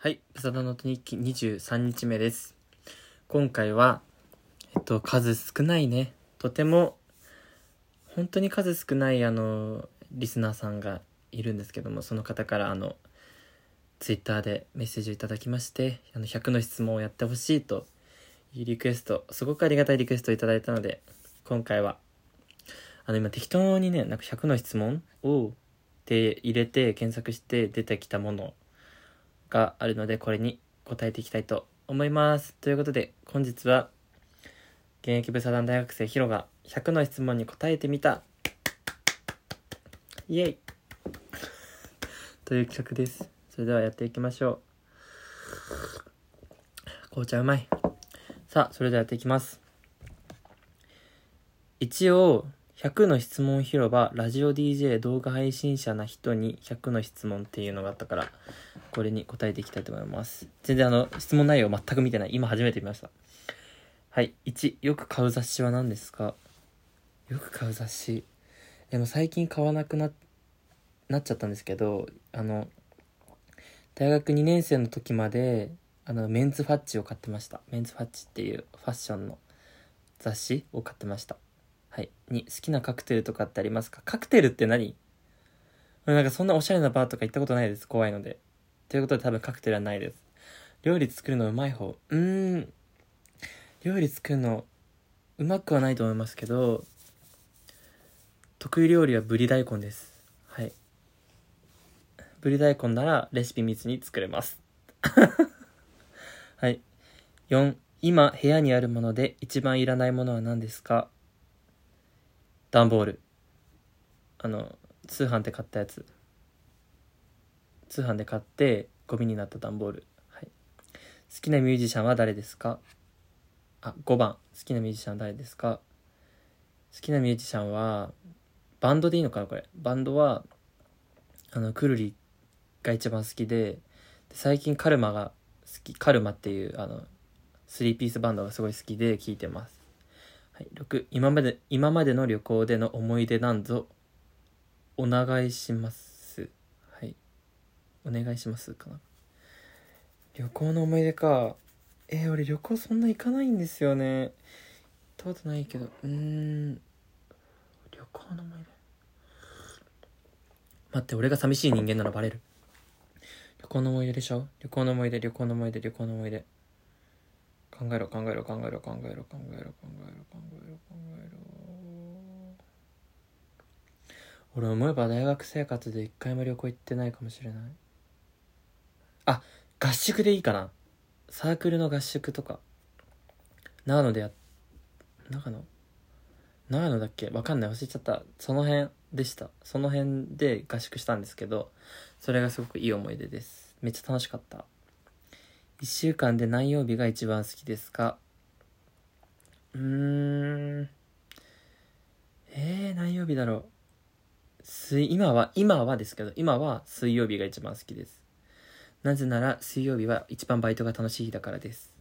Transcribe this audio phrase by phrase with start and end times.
[0.00, 2.54] はい、ブサダノート日記23日目です。
[3.26, 4.00] 今回は、
[4.76, 6.96] えっと、数少ないね、とても、
[8.14, 11.00] 本当に数少ない、あの、リスナーさんが
[11.32, 12.94] いるんですけども、その方から、あの、
[13.98, 17.84] ツイッターでメッセージをいただきまして、あの、100の質問をやってほしいと
[18.54, 21.02] いうリクエスト、すごくありがたいリクエストをいただいたので、
[21.44, 21.98] 今回は、
[23.04, 25.54] あの、今適当にね、なんか100の質問を、
[26.06, 28.54] で入れて検索して出てきたもの
[29.50, 32.54] があるのでこれに答えていきたいと思います。
[32.60, 33.88] ということで本日は
[35.02, 38.22] 現役部サ団大学生ヒロが100の質問に答えてみた。
[40.28, 40.58] イエイ。
[42.44, 43.30] という企画です。
[43.50, 44.60] それではやっていきましょ
[47.06, 47.10] う。
[47.10, 47.68] 紅茶うまい。
[48.48, 49.60] さあそれではやっていきます。
[51.80, 52.46] 一応
[52.80, 58.28] 100の質問広場ラジオ DJ 動画配信者な人に100の質問っていうのがあったから
[58.92, 60.46] これに答えていきたいと思います。
[60.62, 62.30] 全然あの質問内容全く見てない。
[62.34, 63.10] 今初めて見ました。
[64.10, 66.34] はい1よく買う雑誌は何ですか？
[67.28, 68.22] よく買う雑誌。
[68.90, 70.12] でも最近買わなくな
[71.08, 72.68] なっちゃったんですけどあの
[73.96, 75.72] 大学2年生の時まで
[76.04, 77.60] あのメンズファッチを買ってました。
[77.72, 79.36] メンズファッチっていうファッションの
[80.20, 81.36] 雑誌を買ってました。
[81.98, 82.10] はい。
[82.30, 84.02] に、好きなカクテルとかってありますか？
[84.04, 84.94] カクテルって何？
[86.06, 87.88] なんかそんなおしゃれなバーとか行ったことないです。
[87.88, 88.38] 怖いので。
[88.88, 90.14] ということで多分カクテルはないです。
[90.84, 91.96] 料理作るのうまい方。
[92.10, 92.72] うーん。
[93.82, 94.64] 料理作るの
[95.38, 96.84] うまくはないと思いますけど、
[98.60, 100.12] 得意料理はぶり大根です。
[100.46, 100.72] はい。
[102.40, 104.56] ぶり大根ならレシピ密に作れます。
[106.58, 106.80] はい。
[107.48, 111.08] 4、今部屋にあるもので一番いらないものは何ですか？
[112.70, 113.20] 段ボール。
[114.38, 116.04] あの通販で買ったやつ。
[117.88, 120.50] 通販で買ってゴミになった段ボール、はい、好
[121.40, 122.78] きなミュージシャンは誰ですか？
[123.80, 124.32] あ5番。
[124.32, 125.80] 好きなミュージシャンは誰ですか？
[126.94, 128.12] 好きなミュージシャンは
[128.80, 129.64] バンドでいいのかなこれ。
[129.74, 130.44] バンドは
[131.52, 132.14] あのくるり
[132.82, 133.80] が一番好きでで
[134.34, 135.32] 最近カルマが
[135.64, 137.00] 好きカルマっていうあの
[137.68, 139.77] 3ピースバンドがすごい好きで聴いてます。
[140.58, 143.86] はい、6今まで今までの旅行での思い出なんぞ
[144.96, 146.50] お願いします。
[146.90, 147.14] はい。
[148.04, 148.98] お願いしますかな。
[150.34, 151.54] 旅行の思い出か。
[152.08, 154.22] えー、俺旅行そんな行かないんですよね。
[154.22, 154.32] 行っ
[155.16, 155.88] たことないけど。
[156.02, 156.74] うん。
[157.92, 158.64] 旅行の思い出。
[160.90, 162.40] 待って俺が寂しい人間ならバレる。
[163.60, 164.48] 旅行の思い出でしょ？
[164.58, 166.44] 旅行の思い出旅行の思い出旅行の思い出。
[167.78, 170.78] 考えろ考えろ考えろ考えろ考えろ考えろ考えろ。
[170.88, 171.38] 考えろ
[174.56, 177.62] 俺思えば大学生活で一回も旅行行ってないかもしれない。
[179.26, 179.42] あ
[179.78, 180.70] 合宿でいいかな。
[181.30, 182.58] サークルの合宿とか。
[183.86, 184.30] 長野でや
[185.30, 185.62] 長野？
[186.70, 187.28] 長野だっけ？
[187.28, 187.70] わかんない。
[187.70, 188.24] 忘れちゃった。
[188.40, 189.50] その辺でした。
[189.62, 191.70] その辺で合宿したんですけど
[192.18, 193.76] それがすごくいい思い出です。
[193.82, 194.64] めっちゃ楽しかった。
[195.80, 198.18] 1週間で何曜日が一番好きですか？
[199.74, 199.80] うー
[200.82, 200.88] ん。
[202.50, 203.64] えー、何曜日だろう？
[204.64, 208.20] 水今は今はですけど今は水曜日が一番好きです。
[209.04, 211.94] なぜなら水曜日は一番バイトが楽しい日だからです。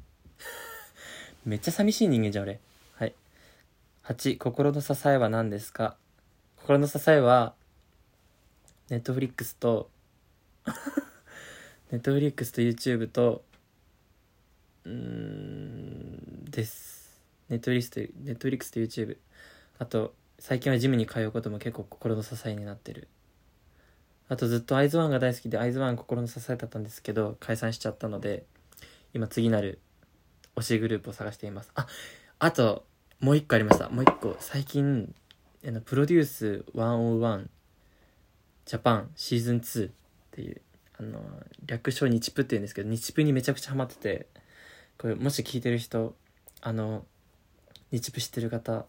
[1.46, 2.60] めっちゃ寂しい人間じゃん俺。
[2.96, 3.14] はい。
[4.06, 5.96] 8心の支えは何ですか？
[6.56, 7.54] 心の支えは
[8.90, 9.92] ネットフリックスと
[11.92, 13.44] ネットフリックスと YouTube と
[14.88, 17.22] うんです。
[17.50, 19.18] ネットリスとネットリックスと YouTube
[19.80, 23.08] あと最近はジムに通うことも結構心の支えになってる。
[24.30, 28.46] あとずっとアイズワンが大好きでアイズワン心の支えだったんですけど解散しちゃったので
[29.14, 29.80] 今次なる
[30.58, 31.72] 推しグループを探しています。
[31.76, 31.88] あ
[32.40, 32.86] あと
[33.20, 34.36] もう一個ありましたもう一個。
[34.40, 35.14] 最近
[35.66, 37.46] あのプロデュース101
[38.66, 39.92] ジャパンシーズン2っ
[40.32, 40.62] ていう
[41.00, 41.22] あの
[41.66, 44.28] 略称日プっていうんですけど日プにめちゃくちゃハマってて。
[44.98, 46.16] これもし聞いてる人
[46.62, 47.06] あの
[47.92, 48.86] 日プ知ってる方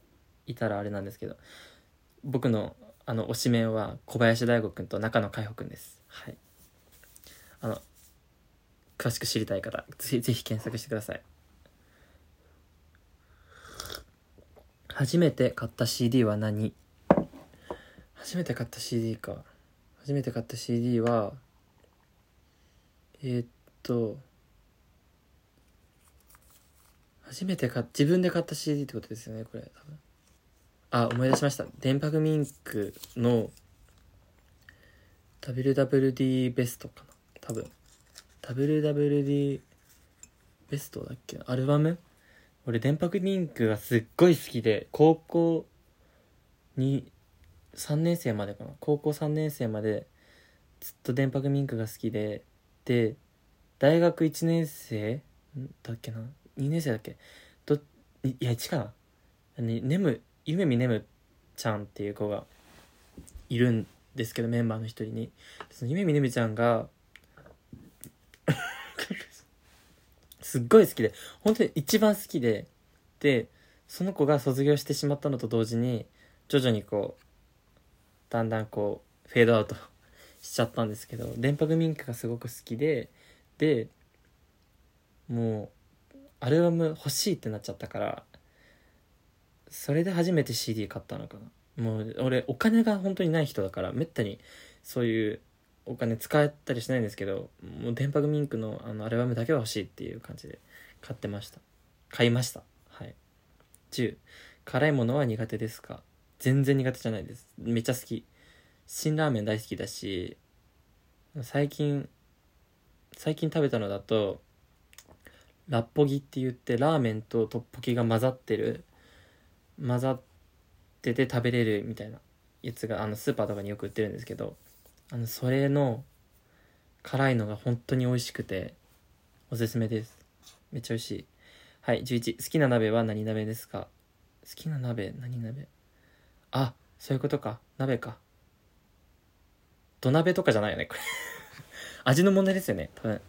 [0.46, 1.36] いたらあれなんですけど
[2.24, 2.74] 僕の
[3.06, 6.02] あの推しメンは小林大吾くんと中野海保くんです。
[6.08, 6.36] はい。
[7.60, 7.80] あの
[8.98, 11.22] 詳しく知りたい方ぜひぜひ検索してください。
[14.88, 16.74] 初めて買った CD は何？
[18.14, 19.44] 初めて買った CD か。
[20.00, 21.32] 初めて買った CD は
[23.22, 23.46] えー、っ
[23.82, 24.18] と
[27.28, 29.62] 初めて買っ自分で買った CD ってことですよねこれ。
[29.62, 29.98] 多分
[30.90, 33.50] あ思い出しました電波組インクの
[35.42, 37.70] WWD ベストかな多分
[38.42, 39.60] WWD
[40.70, 41.98] ベストだっけアルバム
[42.66, 45.66] 俺電白ピンクがすっごい好きで高校
[46.76, 47.10] に
[47.74, 50.06] 3年生までかな高校3年生まで
[50.80, 52.42] ずっと電白ミンクが好きで
[52.84, 53.16] で
[53.78, 55.22] 大学1年生
[55.82, 56.18] だっけな
[56.58, 57.16] 2年生だっけ？
[57.66, 57.76] ど
[58.24, 58.92] いや1か
[59.58, 59.64] な？
[59.64, 61.04] ねねむ夢見ねむ
[61.56, 62.44] ちゃんっていう子が
[63.48, 65.30] いるんですけどメンバーの一人に。
[65.70, 66.88] その夢見ねむちゃんが
[70.40, 72.66] すっごい好きで本当に一番好きで
[73.20, 73.48] で
[73.86, 76.06] その子が卒業してしまったのと同時に
[76.48, 77.24] 徐々にこう
[78.30, 79.76] だんだんこうフェードアウト
[80.40, 83.08] しちゃったんですけど電波ミンクがすごく好きで
[83.58, 83.88] で
[85.28, 85.68] もう
[86.40, 88.22] アルバム欲しいってなっちゃったから
[89.70, 91.36] それで初めて CD 買ったのか
[91.76, 91.82] な。
[91.82, 94.40] もう俺お金が本当にない人だからめったに
[94.82, 95.40] そういう
[95.86, 97.50] お金使ったりしないんですけど
[97.82, 100.58] もう電波ミンクのあのアルバムだけは欲しいっていう感じで
[101.00, 101.60] 買ってました。
[102.10, 102.62] 買いました。
[102.88, 103.14] はい。
[103.92, 104.16] 10
[104.64, 106.02] 辛いものは苦手ですか？
[106.38, 107.48] 全然苦手じゃないです。
[107.58, 108.24] めっちゃ好き。
[108.86, 110.38] 辛ラーメン大好きだし
[111.42, 112.08] 最近
[113.16, 114.40] 最近食べたのだと
[115.68, 118.84] ラッポギって言ってラーメンとトッポギが混ざってる
[119.84, 120.20] 混ざっ
[121.02, 122.18] てて食べれるみたいな
[122.62, 124.56] やつがあのスーパーとかによく売ってるんですけど
[125.12, 126.04] あのそれの
[127.02, 128.74] 辛いのが本当に美味しくて
[129.50, 130.18] おすすめです。
[130.72, 131.24] めっちゃ美味しい。
[131.80, 133.88] はい11好きな鍋は何鍋ですか？
[134.42, 135.68] 好きな鍋何鍋？
[136.50, 137.58] あそういうことか。
[137.78, 138.18] 鍋か。
[140.00, 141.00] 土鍋とかじゃないよねこれ。
[142.04, 143.20] 味の問題ですよね多分。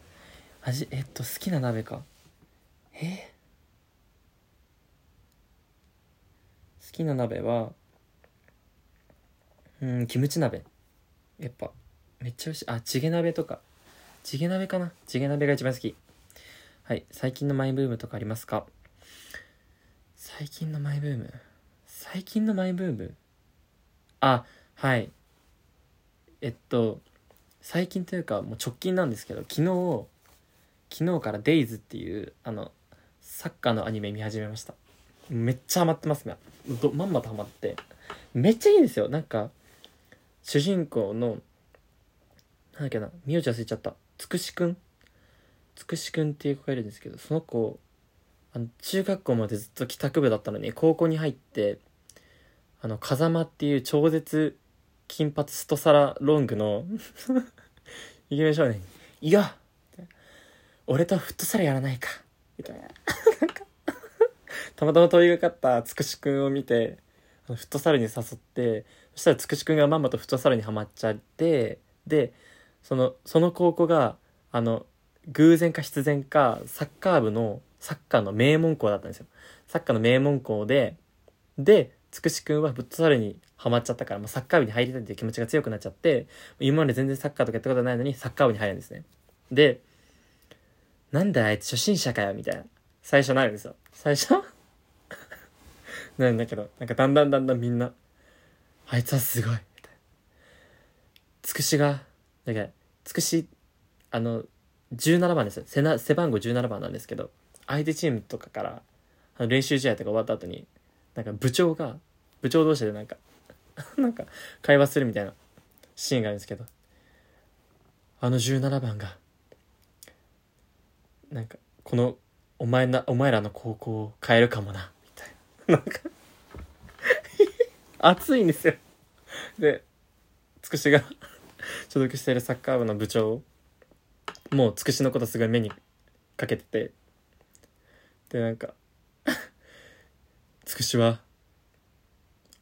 [0.61, 2.03] 味えっと好きな鍋か。
[2.93, 3.31] え？
[6.85, 7.71] 好きな鍋は
[9.81, 10.63] うんキムチ鍋。
[11.39, 11.71] やっぱ
[12.19, 12.65] めっちゃ美味しい。
[12.67, 13.59] あチゲ鍋とか。
[14.23, 14.91] チゲ鍋かな？
[15.07, 15.95] チゲ鍋が一番好き。
[16.83, 18.65] はい最近のマイブームとかありますか？
[20.15, 21.33] 最近のマイブーム？
[21.85, 23.15] 最近のマイブーム？
[24.19, 24.43] あ
[24.75, 25.11] はい。
[26.41, 26.99] えっと
[27.61, 30.07] 最近というかもう直近なんですけど昨日
[30.89, 32.71] 昨日から「デイズっていうあの
[33.39, 34.73] サッカーのアニメ見始めました。
[35.29, 36.35] めっちゃハマってますね
[36.81, 37.77] どまんまとハマって。
[38.33, 39.07] めっちゃいいんですよ。
[39.07, 39.49] なんか
[40.43, 41.37] 主人公の
[42.73, 43.93] なんだっけな名字忘れちゃった。
[44.17, 44.77] つくしくん？
[45.77, 47.79] つくしくんっていう子がいるんですけどその子
[48.51, 51.79] あの中学校までずっと帰宅部だったのに高校に入って
[52.81, 54.57] あの風間っていう超絶
[55.07, 56.83] 金髪ストサラロングの
[58.29, 58.81] イケメン少年
[59.21, 59.55] いや
[60.87, 62.09] 俺とフットサルやらないか。
[62.59, 62.81] みたいな。
[62.81, 62.89] なん
[63.49, 63.63] か
[64.75, 66.97] たまたま通りがかったつくしくんを見て
[67.47, 68.85] フットサルに誘って
[69.15, 72.33] そしたらつくしくんがまんまとフットサルにはまっちゃってで
[72.83, 74.17] そのその高校が
[74.51, 74.85] あの
[75.27, 79.25] 偶然か必然かサッカー部のサッカーの名門校だったんですよ。
[79.67, 80.95] サッカーの名門校で
[81.57, 86.27] でつくしくんはフットサルにハマっちゃったから、まあ、サッカー部に入りたいっていう気持ちが強くなっちゃって
[86.59, 89.03] 今まで全然サッカーとかやったことないのにサッカー部に入るんですね。
[89.51, 89.81] で
[91.11, 92.63] なんだあいつ初心者かよみたいな。
[93.01, 93.75] 最初なるんですよ。
[93.93, 94.35] 最初？
[96.17, 97.93] なんだけどなんかだんだんだんだんみんな
[98.87, 99.97] あいつはすごいみたいな。
[101.41, 102.03] つくしが
[102.45, 102.71] だか
[103.03, 103.47] つくし
[104.11, 104.43] あの
[104.95, 105.63] 17番ですよ。
[105.65, 107.31] 背な背番号17番なんですけど
[107.67, 108.81] 相手チームとかから
[109.37, 110.67] あの練習試合とか終わった後に
[111.15, 111.97] なんか部長が
[112.41, 113.17] 部長同士でなんか
[113.97, 114.25] なんか
[114.61, 115.33] 会話するみたいな
[115.95, 116.65] シーンがあるんですけど
[118.21, 119.17] あの17番が
[121.31, 122.17] なんかこの
[122.57, 125.27] お前なお前らの高校を変えるかもなみたい
[125.67, 125.77] な。
[125.77, 125.99] なんか
[127.99, 128.73] 熱いんですよ。
[129.57, 129.83] で
[130.61, 131.03] つくしが
[131.89, 133.43] 所属しているサッカー部の部長
[134.51, 135.71] もうつくしのことすごい目に
[136.35, 136.91] かけてて。
[138.29, 138.73] でなんか
[140.65, 141.19] つくしは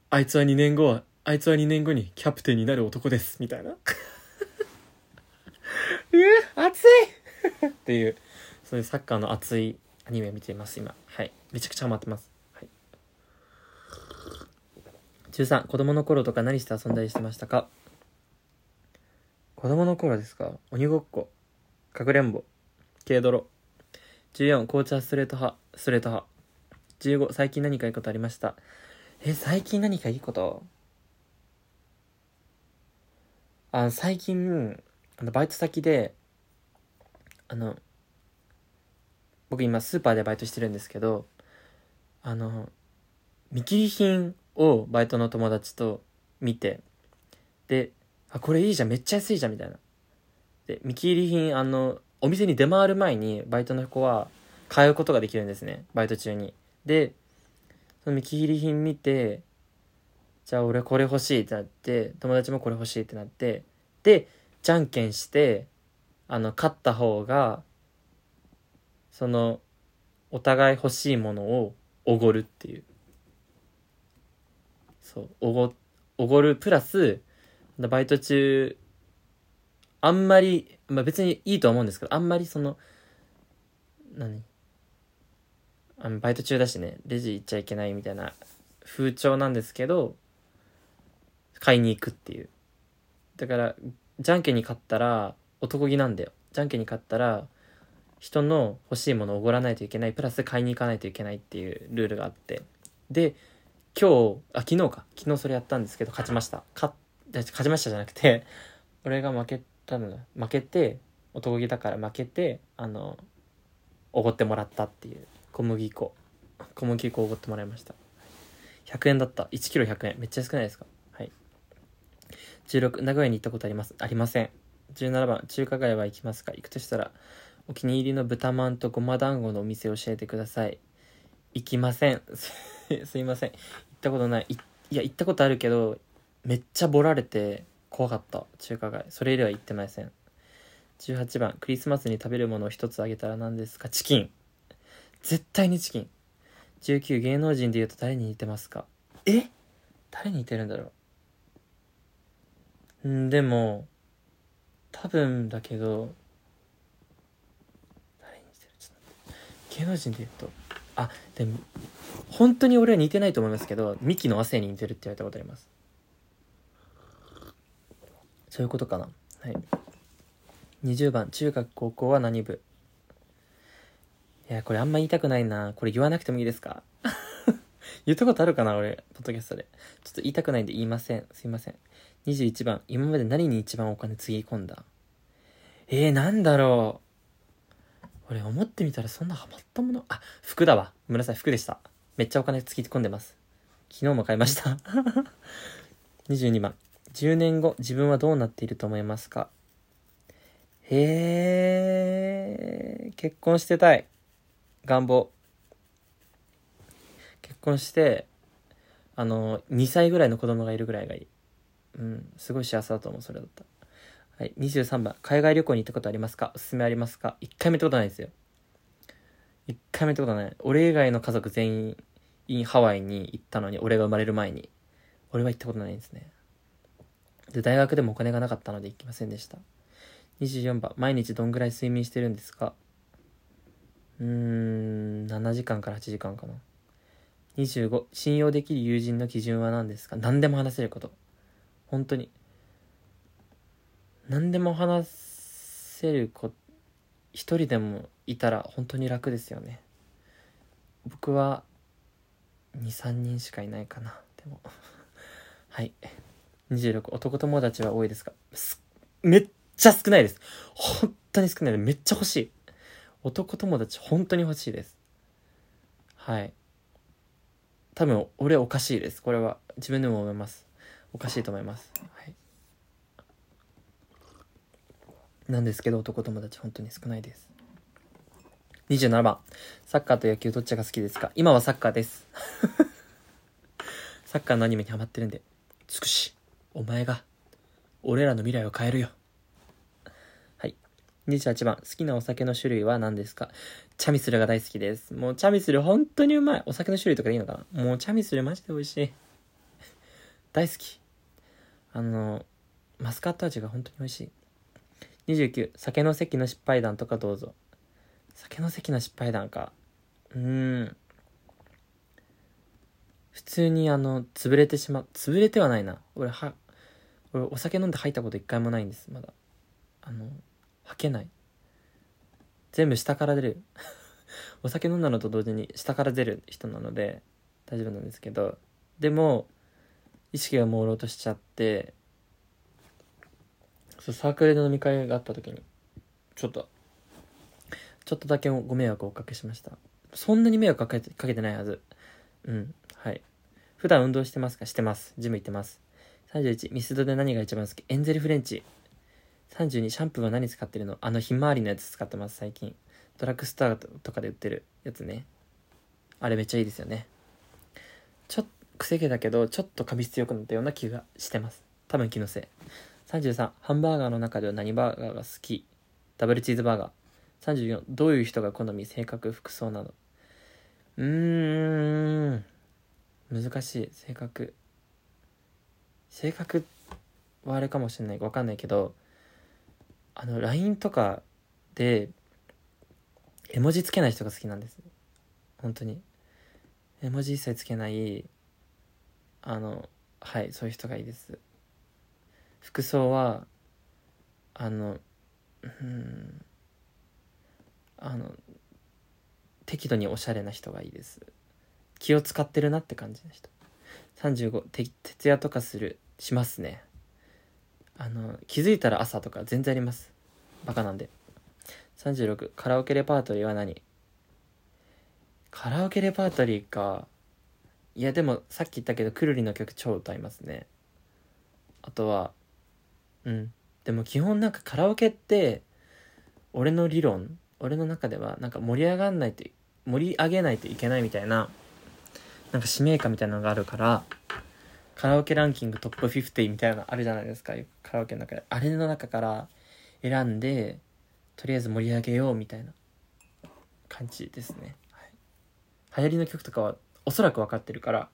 [0.10, 3.72] あいつは2年後はあいつは2年後にキャプテンになる男ですみたいな。
[3.72, 3.74] う
[6.56, 6.90] わ熱い！
[7.68, 8.16] っていう。
[8.70, 10.94] そういうサッカーの熱いアニメ見ています今。
[11.06, 11.32] はい。
[11.54, 12.30] めちゃくちゃハマってます。
[12.52, 12.68] はい。
[15.32, 17.70] 13子供の頃とか何して遊んだりしてましたか？
[19.56, 20.52] 子供の頃ですか？
[20.72, 21.30] 鬼ごっこ。
[21.94, 22.44] かくれんぼ。
[23.08, 23.48] 軽泥。
[24.34, 25.58] 14紅茶ストレート派。
[25.76, 26.28] ストレート派。
[27.00, 28.56] 15最近何かいいことありました？
[29.24, 30.64] え最近何かいいこと？
[33.72, 34.78] あ最近
[35.18, 36.14] あのバイト先で
[37.48, 37.78] あの
[39.50, 41.26] 僕今スーパーでバイトしてるんですけど
[42.24, 42.70] あの
[43.52, 46.02] 見切り品をバイトの友達と
[46.42, 46.82] 見て
[47.68, 47.92] で
[48.32, 49.78] あこれいいじゃんめっちゃ安いじゃんみたいな。
[50.68, 54.28] で見切り品あのお店に出回る前にバイトの子は
[54.68, 56.54] 買うことができるんですねバイト中に。
[56.86, 57.14] で
[58.04, 59.42] その見切り品見て
[60.46, 63.64] じゃあ俺これ欲しいってなって友達もこれ欲しいってなって
[64.04, 64.28] で
[64.62, 65.68] じゃんけんして
[66.28, 67.62] あの勝った方が
[69.18, 69.62] その
[70.30, 71.74] お互い欲しいものを
[72.06, 72.84] おごるっていう。
[75.02, 75.30] そう。
[75.42, 75.74] おご
[76.20, 77.20] おごるプラス
[77.80, 78.78] バイト中
[80.02, 82.78] あんまり、まあ、別にいいとは思うんですけどあんまりその
[84.16, 84.44] 何？
[85.98, 88.34] あのバイト中だしねレジ行っちゃいけないみたいな
[88.86, 90.16] 風潮なんですけど
[91.60, 92.50] 買いに行くっていう。
[93.36, 93.76] だから
[94.20, 96.32] じゃんけんに勝ったら男気なんだよ。
[96.54, 97.48] じゃんけんに勝ったら
[98.20, 102.64] 人の欲しいものをおごらないといけないプラス買いに行かないといけないっていうルールがあって。
[103.12, 103.36] で
[104.00, 105.06] 今日あ昨日か。
[105.18, 106.64] 昨日それやったんですけど勝ちました。
[106.76, 106.94] 勝
[107.34, 108.46] 勝ちましたじゃなくて
[109.06, 110.98] 俺が負けたの負けて
[111.34, 113.18] 男気だから負けてあの
[114.14, 115.28] おごってもらったっていう。
[115.52, 116.14] 小麦粉。
[116.76, 117.94] 小麦粉おごってもらいました。
[118.86, 119.44] 100円だった。
[119.52, 120.16] 1キロ100円。
[120.20, 120.86] めっちゃ少ないですか？
[121.12, 121.32] はい。
[122.68, 123.94] 16名古屋に行ったことあります？
[124.00, 124.50] ありません。
[124.96, 126.54] 17番中華街は行きますか？
[126.54, 127.12] 行くとしたら
[127.68, 130.80] お気に入りの豚まんとごま団子のお店教えてください。
[131.54, 132.22] 行きません。
[133.06, 133.52] すいません。
[133.52, 133.60] 行っ
[134.02, 134.46] たことない。
[134.50, 134.54] い
[134.90, 136.00] いや行ったことあるけど
[136.46, 138.46] めっちゃボられて怖かった。
[138.60, 139.06] 中華街。
[139.10, 140.12] それ以来は行ってません。
[141.00, 141.58] 18番。
[141.60, 143.90] クリスマスに食べるものを一つあげたら何ですか？
[143.90, 144.30] チキン。
[145.22, 146.10] 絶対にチキン。
[146.82, 148.86] 19芸能人で言うと誰に似てますか？
[149.26, 149.50] え？
[150.12, 150.92] 誰に似てるんだろ
[153.04, 153.88] うんでも
[154.92, 156.14] 多分だけど
[158.22, 158.96] 誰に似てるちょっ
[159.26, 160.50] と待って芸能人で言うと。
[160.96, 161.60] あでも
[162.30, 165.70] 本当に俺は似てないと思いますけどミキの亜生に似てるって言われたことあります。
[168.50, 169.08] そういうことかな。
[169.42, 169.56] はい。
[170.86, 171.30] 20番。
[171.30, 172.60] 中学高校は何部？
[174.50, 175.74] いやこれあんま言いたくないな。
[175.76, 176.82] これ言わなくてもいいですか？
[178.08, 179.68] 言ったことあるかな俺ポッドキャストで。
[180.04, 181.26] ちょっと言いたくないんで言いません。
[181.34, 181.76] すいません。
[182.26, 182.82] 21番。
[182.88, 184.84] 今まで何に一番お金つぎ込んだ？
[185.90, 187.07] えー、なんだろう。
[188.30, 190.06] 俺思ってみたらそんなハマったもの。
[190.10, 190.92] あ服だわ。
[191.08, 191.36] ごめんなさい。
[191.36, 191.80] 服でした。
[192.18, 193.36] めっちゃお金つぎ込んでます。
[193.90, 194.78] 昨日も買いました。
[196.30, 196.76] 22番
[197.14, 199.50] 10年後自分はどうなっていると思いますか？
[200.90, 200.98] へ
[203.08, 204.06] え結婚してたい。
[204.86, 205.30] 願望。
[207.42, 208.26] 結婚して
[209.16, 211.28] あの2歳ぐらいの子供がいるぐらいがいい。
[211.98, 212.30] うん。
[212.38, 213.22] すごい幸せだと思う。
[213.22, 213.64] それだった
[214.40, 215.16] はい23番。
[215.24, 216.52] 海外旅行に行ったことありますか？
[216.56, 218.30] おすすめありますか？1回目ったことないですよ。
[219.68, 220.56] 1回目ったことない。
[220.60, 221.96] 俺以外の家族全
[222.48, 224.70] 員ハワイに行ったのに俺が生まれる前に。
[225.32, 226.30] 俺は行ったことないんですね。
[227.52, 229.58] で大学でもお金がなかったので行きませんでした。
[230.42, 230.94] 24番。
[230.98, 232.74] 毎日どんぐらい睡眠してるんですか？
[234.20, 236.54] うーん7時間から8時間かな。
[237.58, 240.16] 25信用できる友人の基準は何ですか？
[240.16, 241.12] 何でも話せること。
[241.88, 242.30] 本当に。
[244.30, 246.52] 何でも話せる子
[247.34, 249.80] 一人でもいたら本当に楽ですよね。
[251.06, 251.64] 僕は
[252.78, 254.20] 23人しかいないかな。
[254.38, 254.60] でも。
[255.70, 255.94] はい。
[256.72, 258.34] 26男友達は多いですか？
[259.24, 260.40] めっちゃ少ないです。
[260.76, 262.52] 本当に少ないめっちゃ欲しい。
[263.24, 264.98] 男友達本当に欲しいです。
[266.16, 266.54] はい。
[267.96, 269.22] 多分俺おかしいです。
[269.24, 270.68] これは自分でも思います。
[271.14, 272.36] おかしいと思いますはい
[275.50, 277.48] なんですけど男友達本当に少ないです。
[278.90, 279.38] 27番。
[279.86, 281.32] サッカーと野球どっちが好きですか？
[281.36, 282.28] 今はサッカーです。
[284.26, 285.42] サッカーのアニメにハマってるんで。
[285.88, 286.36] つくし。
[286.74, 287.24] お前が。
[288.04, 289.10] 俺らの未来を変えるよ。
[290.58, 290.76] はい。
[291.28, 291.76] 28番。
[291.78, 293.50] 好きなお酒の種類は何ですか？
[293.98, 295.14] チャミスルが大好きです。
[295.14, 296.64] もうチャミスル本当にうまい。
[296.66, 297.84] お酒の種類とかでいいのかな？
[297.84, 299.14] もうチャミスルマジで美味しい。
[300.54, 301.00] 大好き。
[301.94, 302.46] あの
[303.00, 304.32] マスカット味が本当に美味しい。
[305.28, 307.54] 29酒の席の失敗談とかどうぞ。
[308.34, 309.72] 酒の席の失敗談か。
[310.32, 310.96] うーん。
[313.32, 316.00] 普通にあの潰れてしま潰れてはないな。
[316.16, 316.54] 俺は
[317.34, 319.12] 俺お酒飲んで吐いたこと一回もないんです。
[319.12, 319.34] まだ。
[320.02, 320.30] あの
[320.84, 321.28] 吐けない。
[322.72, 323.62] 全部下から出る。
[324.64, 327.22] お酒飲んだのと同時に下から出る人なので
[327.66, 328.58] 大丈夫なんですけど。
[329.00, 329.48] でも
[330.32, 331.94] 意識が朦朧としちゃって
[334.08, 335.62] そうサークルで飲み会があった時に
[336.36, 336.70] ちょっと
[338.06, 339.74] ちょっとだけご迷惑をおかけしました。
[340.14, 341.82] そんなに迷惑かけてかけてないはず。
[342.46, 343.22] うんはい。
[343.76, 344.66] 普段運動してますか？
[344.66, 345.14] してます。
[345.18, 345.82] ジム行ってます。
[346.34, 347.84] 31ミスドで何が一番好き？
[347.90, 348.64] エンゼルフレンチ。
[349.58, 350.98] 32シャンプーは何使ってるの？
[351.02, 352.74] あのひまわりのやつ使ってます最近。
[353.18, 355.26] ドラッグストアとかで売ってるやつね。
[356.22, 357.08] あれめっちゃいいですよね。
[358.30, 361.62] ちょっと癖毛だけどちょっとカビ質良くなったような気がしてます。
[361.90, 362.44] 多分気のせい。
[363.08, 365.66] 33ハンバーガーの中では何バーガーが好き？
[366.18, 366.90] ダブルチーズバーガー。
[367.56, 369.94] 34どういう人が好み性格服装など
[370.98, 372.46] うーん。
[373.32, 373.90] 難しい。
[373.94, 374.54] 性格。
[376.10, 376.66] 性格
[377.46, 378.20] はあれかもしれない。
[378.20, 378.94] わかんないけど
[380.14, 381.22] あの LINE とか
[381.76, 382.10] で
[383.50, 384.78] 絵文字つけない人が好きなんです。
[385.62, 386.02] 本当に。
[387.02, 388.26] 絵文字一切つけない
[389.44, 389.88] あの
[390.20, 391.38] はいそういう人がいいです。
[392.68, 393.48] 服装は
[394.54, 394.98] あの
[395.64, 396.42] うん
[397.98, 398.34] あの
[399.66, 401.22] 適度におしゃれな人がいいです。
[401.98, 403.50] 気を使ってるなって感じの人。
[404.18, 406.84] 35て徹夜とかするしますね。
[407.98, 410.12] あの気づいたら朝とか全然あります。
[410.66, 411.10] バカなんで。
[412.00, 413.82] 36カラオケレパートリーは何？
[415.52, 417.08] カラオケレパートリーか。
[417.96, 420.68] いやでもさっき言ったけどくるりの曲超歌いますね。
[421.82, 422.32] あとは
[423.28, 423.54] うん。
[423.84, 425.62] でも基本なんかカラオケって
[426.54, 429.44] 俺の理論俺の中ではなんか盛り上がんないと
[429.86, 431.50] 盛り上げないといけないみたいな
[432.52, 434.04] なんか使命感みたいなのがあるから
[434.96, 437.54] カラオケランキングトップ50みたいなのあるじゃないですか。
[437.84, 438.44] カラオケの中で。
[438.50, 439.48] あれの中から
[440.02, 440.80] 選んで
[441.36, 442.72] とりあえず盛り上げようみたいな
[443.88, 445.12] 感じですね、はい、
[445.98, 448.10] 流行りの曲とかはおそらく分かってるから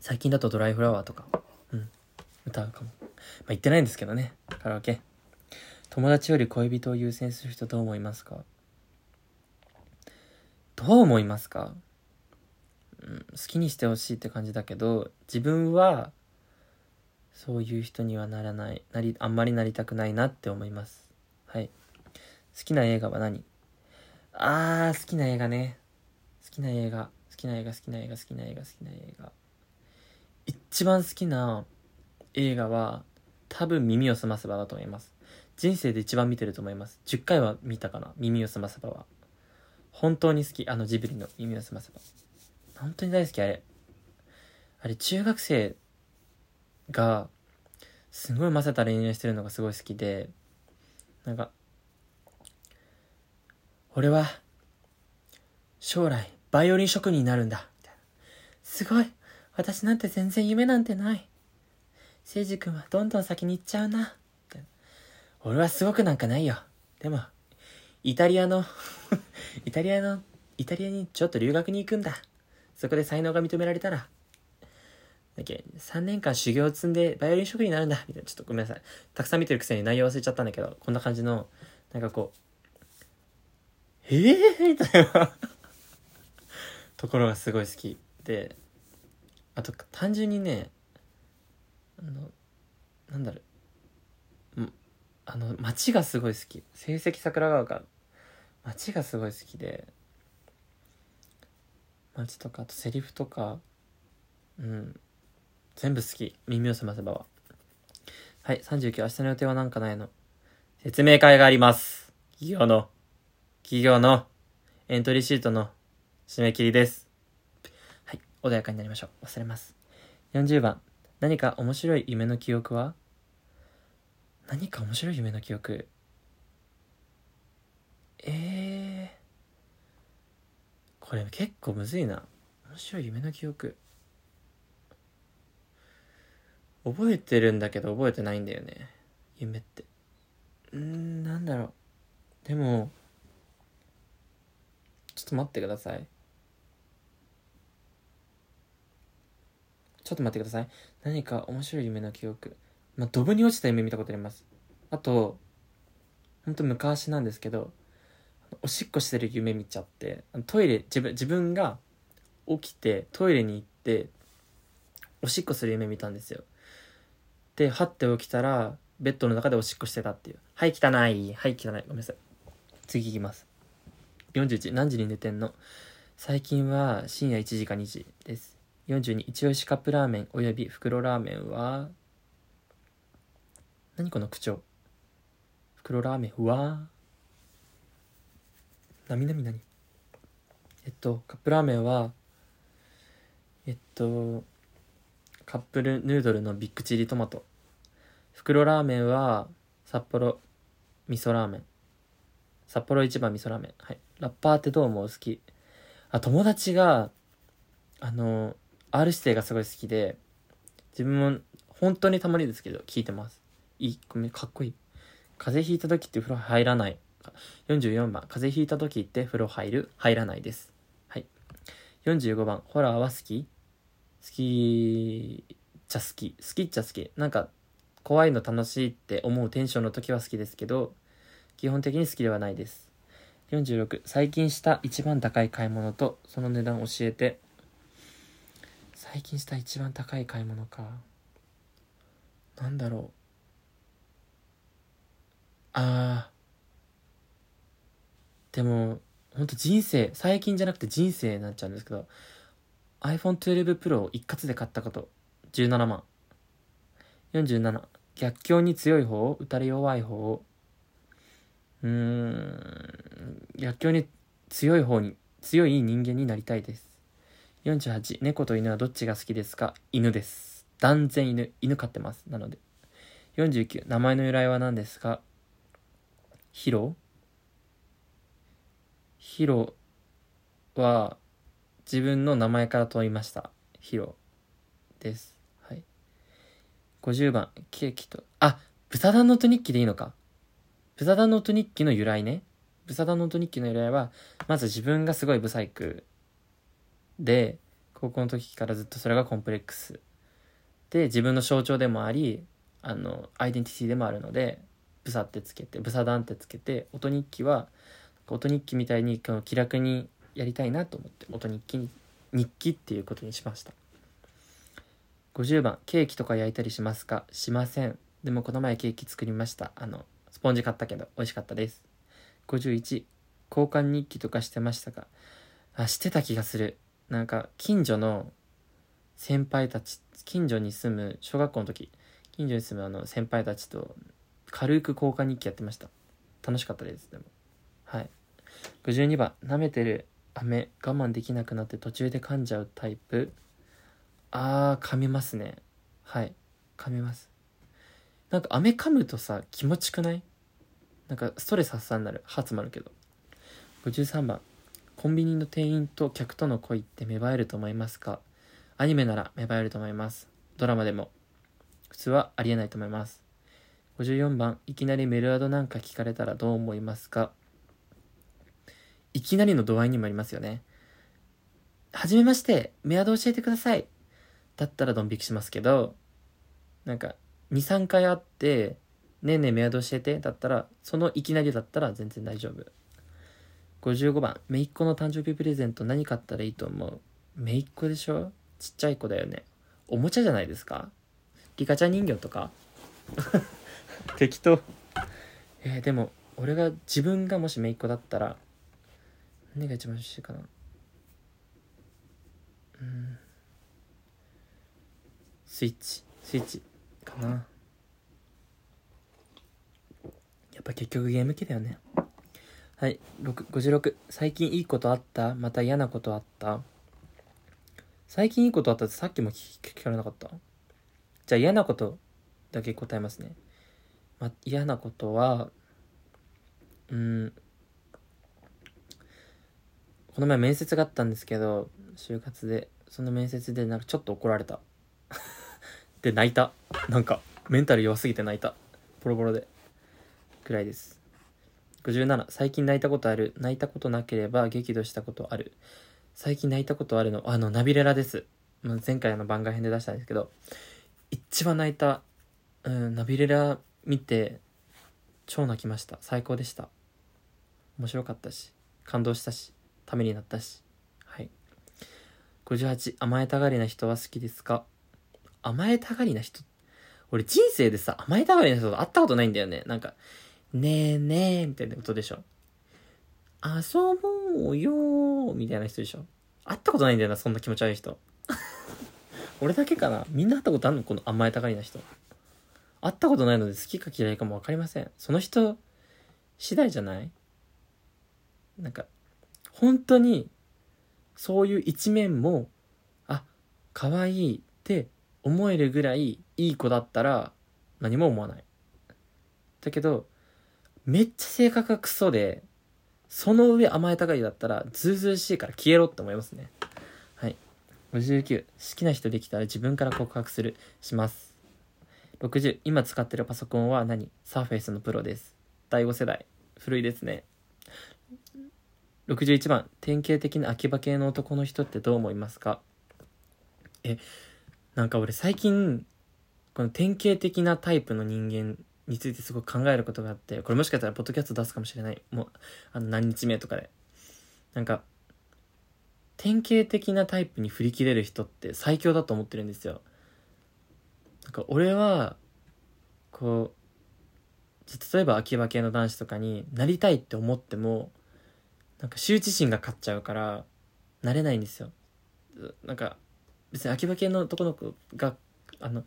[0.00, 1.26] 最近だとドライフラワーとか
[1.72, 1.88] うん
[2.46, 2.99] 歌うかも。
[3.40, 5.00] まあ言ってないんですけどねカラオケ。
[5.88, 8.44] 友達より恋人を優先する人どう思いますか？
[10.76, 11.74] どう思いますか？
[13.02, 16.12] うん、好きにしてほしいって感じだけど自分は
[17.32, 21.08] そういう人にはならないなりあんまりなりたくないなって思います。
[21.46, 21.70] はい。
[22.56, 23.42] 好きな映画は何？
[24.32, 25.78] あー好きな映画ね。
[26.44, 27.10] 好きな映画。
[27.30, 29.32] 好きな映画好きな映画好きな映画好きな映画。
[30.46, 31.64] 一番好きな
[32.34, 33.02] 映画は
[33.50, 35.12] 多分耳をすませばだと思います。
[35.56, 37.00] 人生で一番見てると思います。
[37.04, 39.04] 10回は見たかな耳をすませばは。
[39.90, 40.68] 本当に好き。
[40.68, 42.00] あのジブリの耳をすませば。
[42.78, 43.62] 本当に大好きあれ。
[44.80, 45.76] あれ中学生
[46.90, 47.28] が
[48.10, 50.30] すごいませた恋愛してるのがすごい好きで
[51.24, 51.50] なんか
[53.94, 54.26] 俺は
[55.80, 57.66] 将来バイオリン職人になるんだ。
[58.62, 59.12] すごい。
[59.56, 61.29] 私なんて全然夢なんてない。
[62.32, 64.14] 誠司君はどんどん先に行っちゃうな。
[65.42, 66.62] 俺はすごくなんかないよ。
[67.00, 67.18] でも
[68.04, 68.64] イタリアの
[69.66, 70.22] イタリアの
[70.56, 72.16] イタリアにちょっと留学に行くんだ。
[72.76, 74.06] そこで才能が認められたら、だ
[75.40, 78.04] っけ、3年間修行を積んでバイオリン職人になるんだ。
[78.06, 78.82] みたいな、ちょっとごめんなさい。
[79.12, 81.48] たくさん見てるくせに内容忘れちゃったんだけど、こんな感じの、
[81.92, 82.38] なんかこう、
[84.04, 84.68] えー？
[84.68, 85.36] みたいな。
[86.96, 87.98] ところがすごい好き。
[88.22, 88.54] で、
[89.56, 90.70] あと、単純にね、
[92.00, 92.30] あの、
[93.10, 93.40] なんだろ
[94.56, 94.72] う、
[95.26, 96.62] あの、街がすごい好き。
[96.74, 97.82] 成績桜川が、
[98.64, 99.86] 街がすごい好きで、
[102.16, 103.60] 街とかあとセリフとか。
[104.58, 105.00] うん。
[105.76, 106.36] 全部好き。
[106.46, 107.26] 耳を澄ませばは。
[108.42, 110.08] はい39明日の予定は何かないの？
[110.82, 112.12] 説明会があります。
[112.32, 112.88] 企業の。
[113.62, 114.26] 企業の。
[114.88, 115.70] エントリーシートの。
[116.26, 117.08] 締め切りです。
[118.04, 119.24] はい穏やかになりましょう。
[119.24, 119.76] 忘れます。
[120.34, 120.80] 40番。
[121.20, 122.94] 何か面白い夢の記憶は？
[124.48, 125.86] 何か面白い夢の記憶？
[128.24, 131.06] ええー。
[131.06, 132.24] これ結構むずいな。
[132.70, 133.76] 面白い夢の記憶。
[136.84, 138.88] 覚えてるんだけど覚えてないんだよね。
[139.38, 139.84] 夢って。
[140.72, 141.72] うんなんだろう。
[142.48, 142.90] でも
[145.14, 146.06] ちょっと待ってください。
[150.10, 150.68] ちょっと待ってください。
[151.04, 152.56] 何か面白い夢の記憶。
[152.96, 154.44] まあドブに落ちた夢見たことあります。
[154.90, 155.38] あと
[156.44, 157.70] ほんと昔なんですけど
[158.60, 161.78] おしっこしてる夢見ちゃってトイレ自分自分が
[162.48, 164.08] 起きてトイレに行って
[165.22, 166.42] おしっこする夢見たんですよ。
[167.54, 170.38] ではって起きたらベッドの中でおしっこしてたっていう。
[170.54, 171.34] はい汚い。
[171.34, 171.84] はい汚い。
[171.86, 172.16] ごめんなさい。
[172.88, 173.46] 次いきます。
[174.34, 175.54] 41何時に寝てんの？
[176.16, 178.59] 最近は深夜1時か2時です。
[178.90, 181.90] 42一押しカップラーメンおよび袋ラーメンは
[183.96, 184.62] 何この口調？
[185.76, 186.88] 袋ラーメンは？
[189.06, 189.60] なみなみなに？
[190.86, 192.10] えっとカップラーメンは
[193.64, 194.42] えっと
[195.46, 197.44] カップルヌードルのビッグチリトマト。
[198.32, 199.46] 袋ラーメンは
[199.84, 200.40] 札幌
[201.06, 201.62] 味噌ラーメン。
[202.66, 203.72] 札幌一番味噌ラーメン。
[203.78, 204.00] はい。
[204.18, 205.08] ラッパーってどう思う？
[205.08, 205.40] 好き。
[206.10, 207.10] あ友達が
[208.00, 208.56] あの
[208.92, 210.16] R 指定がすごい好きで
[210.92, 213.40] 自分も本当にたまにですけど聞いてます。
[213.78, 214.74] いいごめんかっこいい。
[215.38, 216.98] 風邪ひいた時って風呂入らない。
[217.68, 218.24] 44番。
[218.28, 219.90] 風邪ひいた時って風呂入る？
[219.96, 220.72] 入らないです。
[221.08, 221.26] はい。
[222.04, 222.62] 45番。
[222.66, 223.46] ホラーは好き？
[224.22, 225.56] 好きっ
[225.88, 226.34] ちゃ好き。
[226.38, 227.10] 好きっちゃ好き。
[227.16, 227.48] なんか
[228.02, 230.94] 怖いの楽しいって思うテンションの時は好きですけど
[231.56, 232.90] 基本的に好きではないです。
[233.52, 237.38] 46最近した一番高い買い物とその値段教えて。
[239.12, 240.84] 最近した一番高い買い物か。
[242.56, 243.10] なんだろう。
[245.72, 248.54] あー。
[248.54, 249.00] でも
[249.34, 252.06] ほんと人生最近じゃなくて人生になっちゃうんですけど
[253.00, 255.08] iPhone12 Pro を一括で買ったこと。
[255.54, 256.04] 17万。
[257.32, 257.82] 47
[258.14, 260.40] 逆境に強い方打たれ弱い方。
[261.82, 263.42] うーん。
[263.56, 264.06] 逆境に
[264.50, 266.89] 強い方に強い人間になりたいです。
[267.64, 269.74] 48猫と犬はどっちが好きですか？
[269.92, 270.66] 犬です。
[270.78, 271.50] 断然犬。
[271.60, 272.24] 犬飼ってます。
[272.28, 272.58] なので。
[273.36, 275.20] 49名前の由来は何ですか？
[276.52, 276.96] ヒロ？
[279.18, 279.74] ヒロ
[280.74, 281.18] は
[281.84, 283.50] 自分の名前から問いました。
[283.78, 284.16] ヒロ
[284.98, 285.36] です。
[285.60, 285.82] はい。
[287.02, 287.50] 50番。
[287.70, 288.24] ケーキと。
[288.40, 290.14] あ豚団の音日記でいいのか。
[290.96, 292.42] 豚団の音日記の由来ね。
[292.86, 294.10] 豚団の音日記の由来は
[294.48, 296.04] まず自分がすごいブサイク
[297.20, 297.58] で
[297.94, 300.00] 高校の時からずっとそれがコンプレックス。
[300.88, 302.42] で自分の象徴でもあり
[302.82, 304.58] あのアイデンティティでもあるので
[305.04, 307.68] ブサってつけてブサダンってつけて音日記は
[308.26, 311.88] 音日記みたいにこの気楽にやりたいなと思って音日記に
[312.32, 313.72] 日記っていうことにしました。
[315.34, 317.24] 50番ケーキとか焼いたりしますか？
[317.30, 317.98] しません。
[318.24, 319.72] でもこの前ケーキ作りました。
[319.76, 321.82] あのスポンジ買ったけど美味しかったです。
[322.48, 323.04] 51
[323.50, 325.06] 交換日記とかしてましたか？
[325.74, 326.76] あしてた気がする。
[327.10, 328.32] なんか近所の
[329.16, 331.90] 先輩たち近所に住む小学校の時
[332.32, 333.94] 近所に住むあの先輩たちと
[334.50, 335.88] 軽く交換日記やってました。
[336.46, 337.24] 楽しかったですでも。
[337.84, 338.08] はい。
[338.84, 343.32] 52番舐めてる飴我慢できなくなって途中で噛んじゃうタイプ。
[344.30, 345.56] あー噛みますね。
[346.04, 346.32] はい。
[346.78, 347.28] 噛みます。
[348.30, 350.22] なんか飴噛むとさ気持ちくない？
[351.08, 352.22] なんかストレス発散になる。
[352.24, 352.92] 歯詰まるけど。
[353.84, 354.40] 53番。
[355.00, 358.20] コンビニの店員と客との恋って芽生えると思いますか？
[358.76, 360.28] アニメなら芽生えると思います。
[360.58, 361.08] ドラマでも。
[361.88, 363.22] 普通はありえないと思います。
[363.98, 367.30] 54番いきなりメルアドなんか聞かれたらどう思いますか？
[369.14, 370.60] いきなりの度合いにもありますよね。
[371.94, 373.86] はじめましてメアド教えてください。
[374.58, 375.94] だったらドン引きしますけど
[376.84, 377.14] なんか
[377.52, 378.76] 23回会って
[379.22, 382.66] ねえねえメアド教えてだったらそのいきなりだったら全然大丈夫。
[383.82, 384.40] 55番。
[384.48, 387.00] 姪っ子の誕生日プレゼント何買ったらいいと思う？
[387.36, 388.32] 姪っ子でしょ？
[388.58, 389.44] ちっちゃい子だよね。
[389.88, 390.90] おもちゃじゃないですか？
[391.56, 392.50] リカちゃん人形とか？
[394.18, 394.60] 適当。
[395.62, 398.36] えー、でも俺が自分がもし姪っ子だったら
[399.56, 400.40] 何が一番欲しいかな？
[402.82, 403.18] うん。
[405.46, 406.04] スイッチ。
[406.22, 406.62] スイッチ
[407.04, 407.28] かな。
[410.52, 411.78] やっぱ結局ゲーム機だよね
[412.80, 415.34] はい56最近いいことあった？
[415.34, 416.60] また嫌なことあった？
[418.08, 420.30] 最近いいことあったってさっきも聞かれなかった？
[421.26, 421.98] じゃあ嫌なこと
[422.52, 423.32] だけ答えますね、
[424.18, 425.50] ま、嫌なことは
[426.90, 427.32] うん。
[430.14, 432.68] この前面接があったんですけど就活で。
[432.88, 434.58] その面接でなんかちょっと怒られた。
[436.02, 436.52] で泣いた。
[436.88, 438.54] なんかメンタル弱すぎて泣いた。
[439.04, 439.46] ボロボロで。
[440.42, 440.99] くらいです。
[441.84, 443.34] 57最近泣いたことある。
[443.38, 445.52] 泣いたことなければ激怒したことある。
[446.14, 448.24] 最近泣いたことあるのあのナビレラです。
[448.86, 450.30] 前回の番外編で出したんですけど。
[451.10, 452.02] 一番泣いた、
[452.62, 454.38] うん、ナビレラ見て
[455.26, 455.98] 超泣きました。
[456.00, 456.68] 最高でした。
[457.78, 458.52] 面白かったし
[458.84, 459.52] 感動したし
[459.86, 460.62] ためになったし。
[461.04, 461.30] はい。
[462.44, 464.64] 58甘えたがりな人は好きですか？
[465.42, 466.42] 甘えたがりな人
[467.10, 469.64] 俺人生でさ甘えたがりな人と会ったことないんだよね。
[469.66, 469.94] なんか
[470.52, 472.22] ねえねえみたいなことでしょ。
[473.44, 476.04] 遊ぼうよみたいな人でしょ。
[476.44, 477.98] 会ったことないんだよなそんな気持ち悪い人。
[479.40, 480.06] 俺だけかな。
[480.10, 480.82] みんな会ったことあるの？
[480.82, 481.78] この甘えたがりな人。
[482.80, 484.90] 会ったことないので好きか嫌いかも分かりません。
[484.98, 485.56] その人
[486.38, 487.10] 次第じゃない？
[488.58, 488.86] なんか
[489.52, 490.28] 本当に
[491.16, 492.50] そういう一面も
[493.06, 493.24] あ
[493.72, 494.88] 可愛いって
[495.22, 497.32] 思えるぐらいいい子だったら
[497.80, 498.44] 何も思わない。
[499.60, 500.06] だけど
[500.86, 502.42] めっちゃ性格がクソで
[503.08, 506.48] その上甘えたがりだったらずうずうしいから消えろって思いますね。
[507.16, 507.36] はい。
[507.92, 510.56] 59好きな人できたら自分から告白する。
[510.80, 511.34] します。
[512.20, 514.08] 60今使ってるパソコンは何？
[514.24, 515.34] サーフェイスのプロです。
[515.70, 516.24] 第5世代。
[516.58, 517.24] 古いですね。
[519.08, 519.68] 61番。
[519.80, 522.60] 典型的な秋葉系の男の人ってどう思いますか？
[523.82, 523.98] え
[524.76, 525.84] なんか俺最近
[526.54, 528.56] この典型的なタイプの人間
[528.90, 532.02] についてすごく考えることがあってこれもしかしたらポッドキャスト出すかもしれない。
[532.10, 532.28] もう
[532.72, 533.70] あの何日目とかで。
[534.52, 534.82] なんか
[536.16, 539.80] 典型的なタイプに振り切れる人って最強だと思ってるんですよ。
[541.24, 542.16] なんか俺は
[543.12, 543.54] こ
[544.66, 547.92] う例えば秋葉系の男子とかになりたいって思っても
[548.80, 550.44] なんか羞恥心が勝っちゃうから
[551.02, 551.70] なれないんですよ。
[552.64, 552.96] なんか
[553.52, 555.14] 別に秋葉系の男の子が
[555.60, 555.84] あの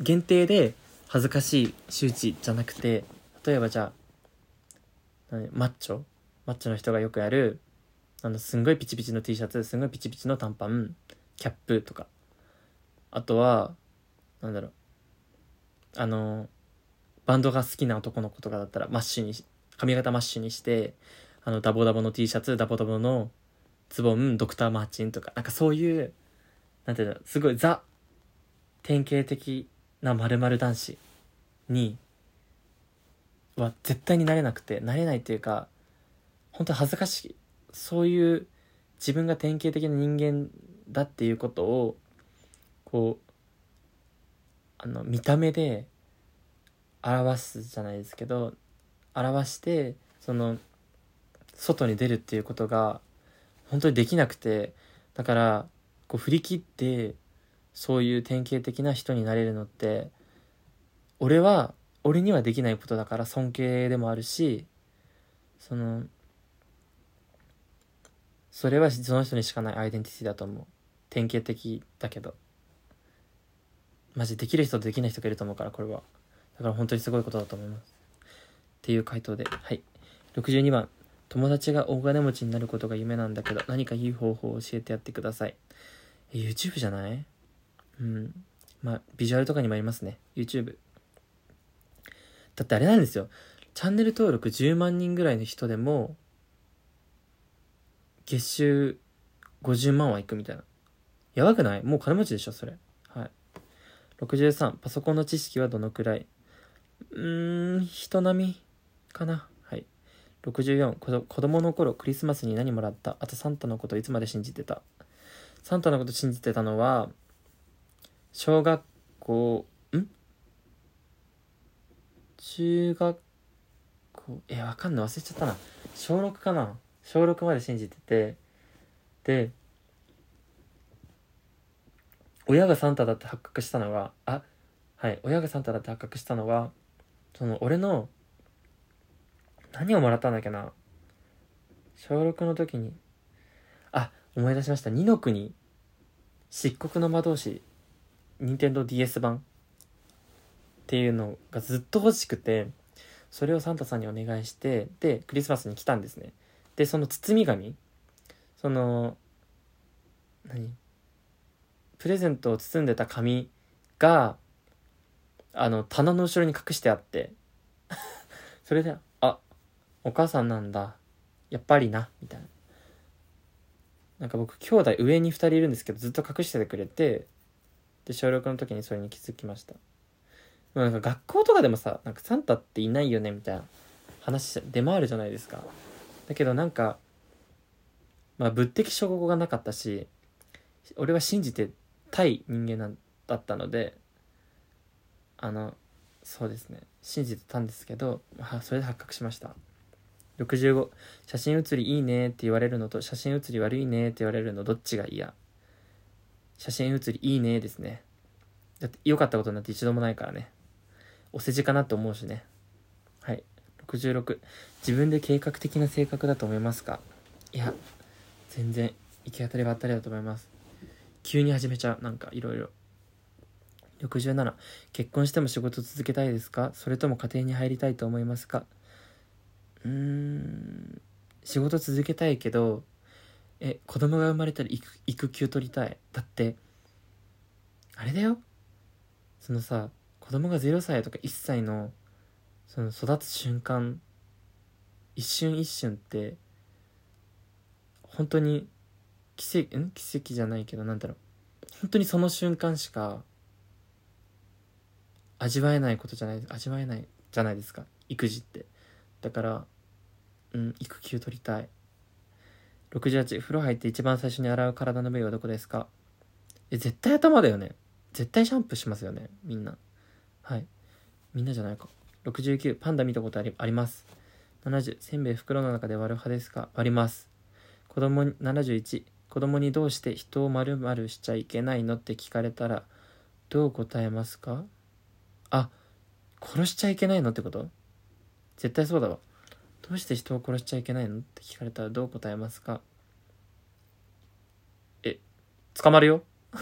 [0.00, 0.74] 限定で
[1.08, 3.04] 恥ずかしい周知じゃなくて
[3.44, 3.92] 例えばじゃ
[5.32, 6.02] あマッチョ？
[6.46, 7.60] マッチョの人がよくやる
[8.22, 10.94] あのすんごいピチピチの T シャツすんごいピチピチの短パン
[11.36, 12.06] キャップとか。
[13.10, 13.74] あとは
[14.42, 14.72] なんだろう。
[15.96, 16.48] あの
[17.26, 19.32] バンドが好きな男の子とかだったらマッシュに
[19.76, 20.94] 髪型マッシュにして
[21.44, 23.30] あのダボダボの T シャツダボダボの
[23.88, 25.32] ズボンドクター・マーチンとか。
[25.36, 26.12] なんかそういう
[26.84, 27.82] なんていうのすごいザ
[28.82, 29.68] 典型的
[30.02, 30.98] な〇〇男子
[31.68, 31.96] に
[33.56, 35.66] は絶対になれなくてなれないっていうか
[36.52, 37.36] 本当恥ずかしい。
[37.72, 38.46] そういう
[38.98, 40.48] 自分が典型的な人間
[40.90, 41.96] だっていうことを
[42.84, 43.32] こう
[44.78, 45.86] あの見た目で
[47.02, 48.54] 表すじゃないですけど
[49.14, 50.58] 表してその
[51.54, 53.00] 外に出るっていうことが
[53.70, 54.72] 本当にできなくて
[55.14, 55.66] だから
[56.06, 57.14] こう振り切って
[57.78, 60.10] そういう典型的な人になれるのって
[61.20, 64.66] 俺は俺にはできないことだから尊敬でもあるし
[65.60, 66.02] その
[68.50, 70.66] それはその人にしかないアイデンティティだと思う。
[71.08, 72.34] 典型的だけど。
[74.16, 76.02] マジできる人とできない人がいると思うからこれは。
[76.56, 77.80] だから本当にすごいことだと思います。
[77.80, 78.24] っ
[78.82, 79.44] ていう回答で。
[79.44, 79.80] はい。
[80.34, 80.88] 62番。
[81.28, 85.54] 友達が大金持ちになることが夢なんだけど何かいい方法を教えてやってください。
[86.32, 87.24] YouTube じゃない？
[88.00, 88.44] うん。
[88.82, 90.18] まあビジュアルとかにもありますね。
[90.36, 90.76] YouTube
[92.56, 93.28] だってあれなんですよ。
[93.74, 96.16] チャンネル登録10万人ぐらいの人でも
[98.26, 98.98] 月収
[99.62, 100.62] 50万はいくみたいな。
[101.34, 101.82] やばくない？
[101.82, 102.76] もう金持ちでしょそれ。
[103.08, 103.30] はい。
[104.20, 106.26] 63パソコンの知識はどのくらい？
[107.12, 108.60] うーん人並み
[109.12, 109.46] かな。
[109.62, 109.84] はい。
[110.42, 113.16] 64子子供の頃クリスマスに何もらった？
[113.20, 114.82] あとサンタのこといつまで信じてた？
[115.62, 117.10] サンタのこと信じてたのは
[118.40, 118.82] 小学
[119.18, 120.06] 校ん？
[122.36, 123.18] 中学
[124.12, 124.42] 校？
[124.46, 125.06] えわかんない。
[125.06, 125.56] 忘れちゃったな。
[125.96, 126.78] 小6かな。
[127.02, 128.36] 小6まで信じてて。
[129.24, 129.50] で
[132.46, 134.42] 親がサンタだって発覚したのがあ
[134.94, 135.18] はい。
[135.24, 136.70] 親がサンタだって発覚したのは
[137.36, 138.08] その俺の
[139.72, 140.70] 何をもらったんだっけな。
[141.96, 142.92] 小6の時に
[143.90, 144.90] あ思い出しました。
[144.90, 145.52] 二の国。
[146.50, 147.62] 漆黒の魔導士。
[148.40, 149.40] 任天堂 d s 版っ
[150.86, 152.68] ていうのがずっと欲しくて
[153.30, 156.32] それをサンタさんにお願いしてでクリスマスに来たんですね。
[156.76, 157.74] でその包み紙
[158.60, 159.16] その
[160.46, 160.70] 何？
[161.98, 163.50] プレゼントを包んでた紙
[163.98, 164.36] が
[165.52, 167.32] あの棚の後ろに隠してあって
[168.64, 169.38] それであ
[170.04, 170.96] お母さんなんだ。
[171.50, 172.10] やっぱりな。
[172.22, 172.46] みたいな。
[174.20, 177.26] なんか僕兄弟上に2人いるんですけどずっと隠しててくれて
[178.08, 179.74] で小6の時にそれに気づきました。
[180.74, 183.64] なんか学校とかでもさなんかサンタっていないよねみたいな
[184.20, 185.62] 話出回るじゃないですか。
[186.26, 186.96] だけどなんか
[188.38, 190.06] まあ物的証拠がなかったし
[190.96, 191.68] 俺は信じて
[192.10, 193.94] たい人間だったので
[195.36, 195.74] あの
[196.22, 196.80] そうですね。
[197.02, 199.54] 信じてたんですけど、まあ、それで発覚しました。
[200.38, 200.88] 65
[201.26, 205.34] 写真写りいいねって言われるのと写真写り悪いねって言われるのどっちが嫌
[206.58, 208.02] 写真写りいいねですね。
[208.80, 210.50] だって良かったことなんて一度もないからね。
[211.32, 212.44] お世辞かなと思うしね。
[213.22, 213.42] はい。
[213.86, 214.38] 66
[214.86, 217.00] 自分で計画的な性格だと思いますか？
[217.52, 217.72] いや
[218.50, 218.92] 全然
[219.24, 220.46] 行き当たりばったりだと思います。
[221.22, 222.02] 急に始めちゃう。
[222.02, 222.68] なんかいろいろ
[224.00, 224.52] 67
[224.92, 226.72] 結婚しても仕事続けたいですか？
[226.74, 228.64] それとも家庭に入りたいと思いますか？
[229.84, 231.00] うーん。
[231.44, 232.82] 仕事続けたいけど
[233.60, 235.96] え子供が生まれたら育育休取りたい。
[236.12, 236.56] だって
[237.96, 238.38] あれだよ。
[239.40, 239.90] そのさ
[240.20, 241.92] 子供が0歳とか1歳の
[242.66, 244.00] その育つ瞬間
[245.16, 246.36] 一瞬一瞬って
[248.02, 248.68] 本当に
[249.36, 249.90] 奇跡ん？
[249.92, 251.16] 奇跡じゃないけどなんだろう。
[251.80, 253.22] 本当にその瞬間しか
[255.38, 257.84] 味わえないことじゃない味わえないじゃないですか。
[258.08, 258.66] 育児って。
[259.20, 259.66] だから
[260.52, 261.68] うん育休取りたい。
[262.90, 265.86] 68風呂入って一番最初に洗う体の部位はどこですか？
[266.70, 267.72] え絶対頭だよね。
[268.12, 269.28] 絶対シャンプーしますよね。
[269.44, 269.76] みんな。
[270.42, 270.66] はい。
[271.34, 271.88] みんなじゃないか。
[272.24, 274.06] 69パンダ見たことありあります。
[274.64, 276.68] 70せんべい袋の中で割る派ですか？
[276.74, 277.28] 割ります。
[277.88, 282.84] 子供に71子供にどうして人を丸々しちゃいけないのって聞かれたら
[283.50, 284.64] どう答えますか？
[285.50, 285.68] あ
[286.40, 287.68] 殺しちゃいけないのってこと？
[288.56, 289.18] 絶対そうだわ。
[289.88, 291.18] どうして人を殺しちゃいけないの？
[291.18, 292.82] って聞かれたらどう答えますか？
[295.02, 295.18] え
[295.74, 296.22] 捕まるよ。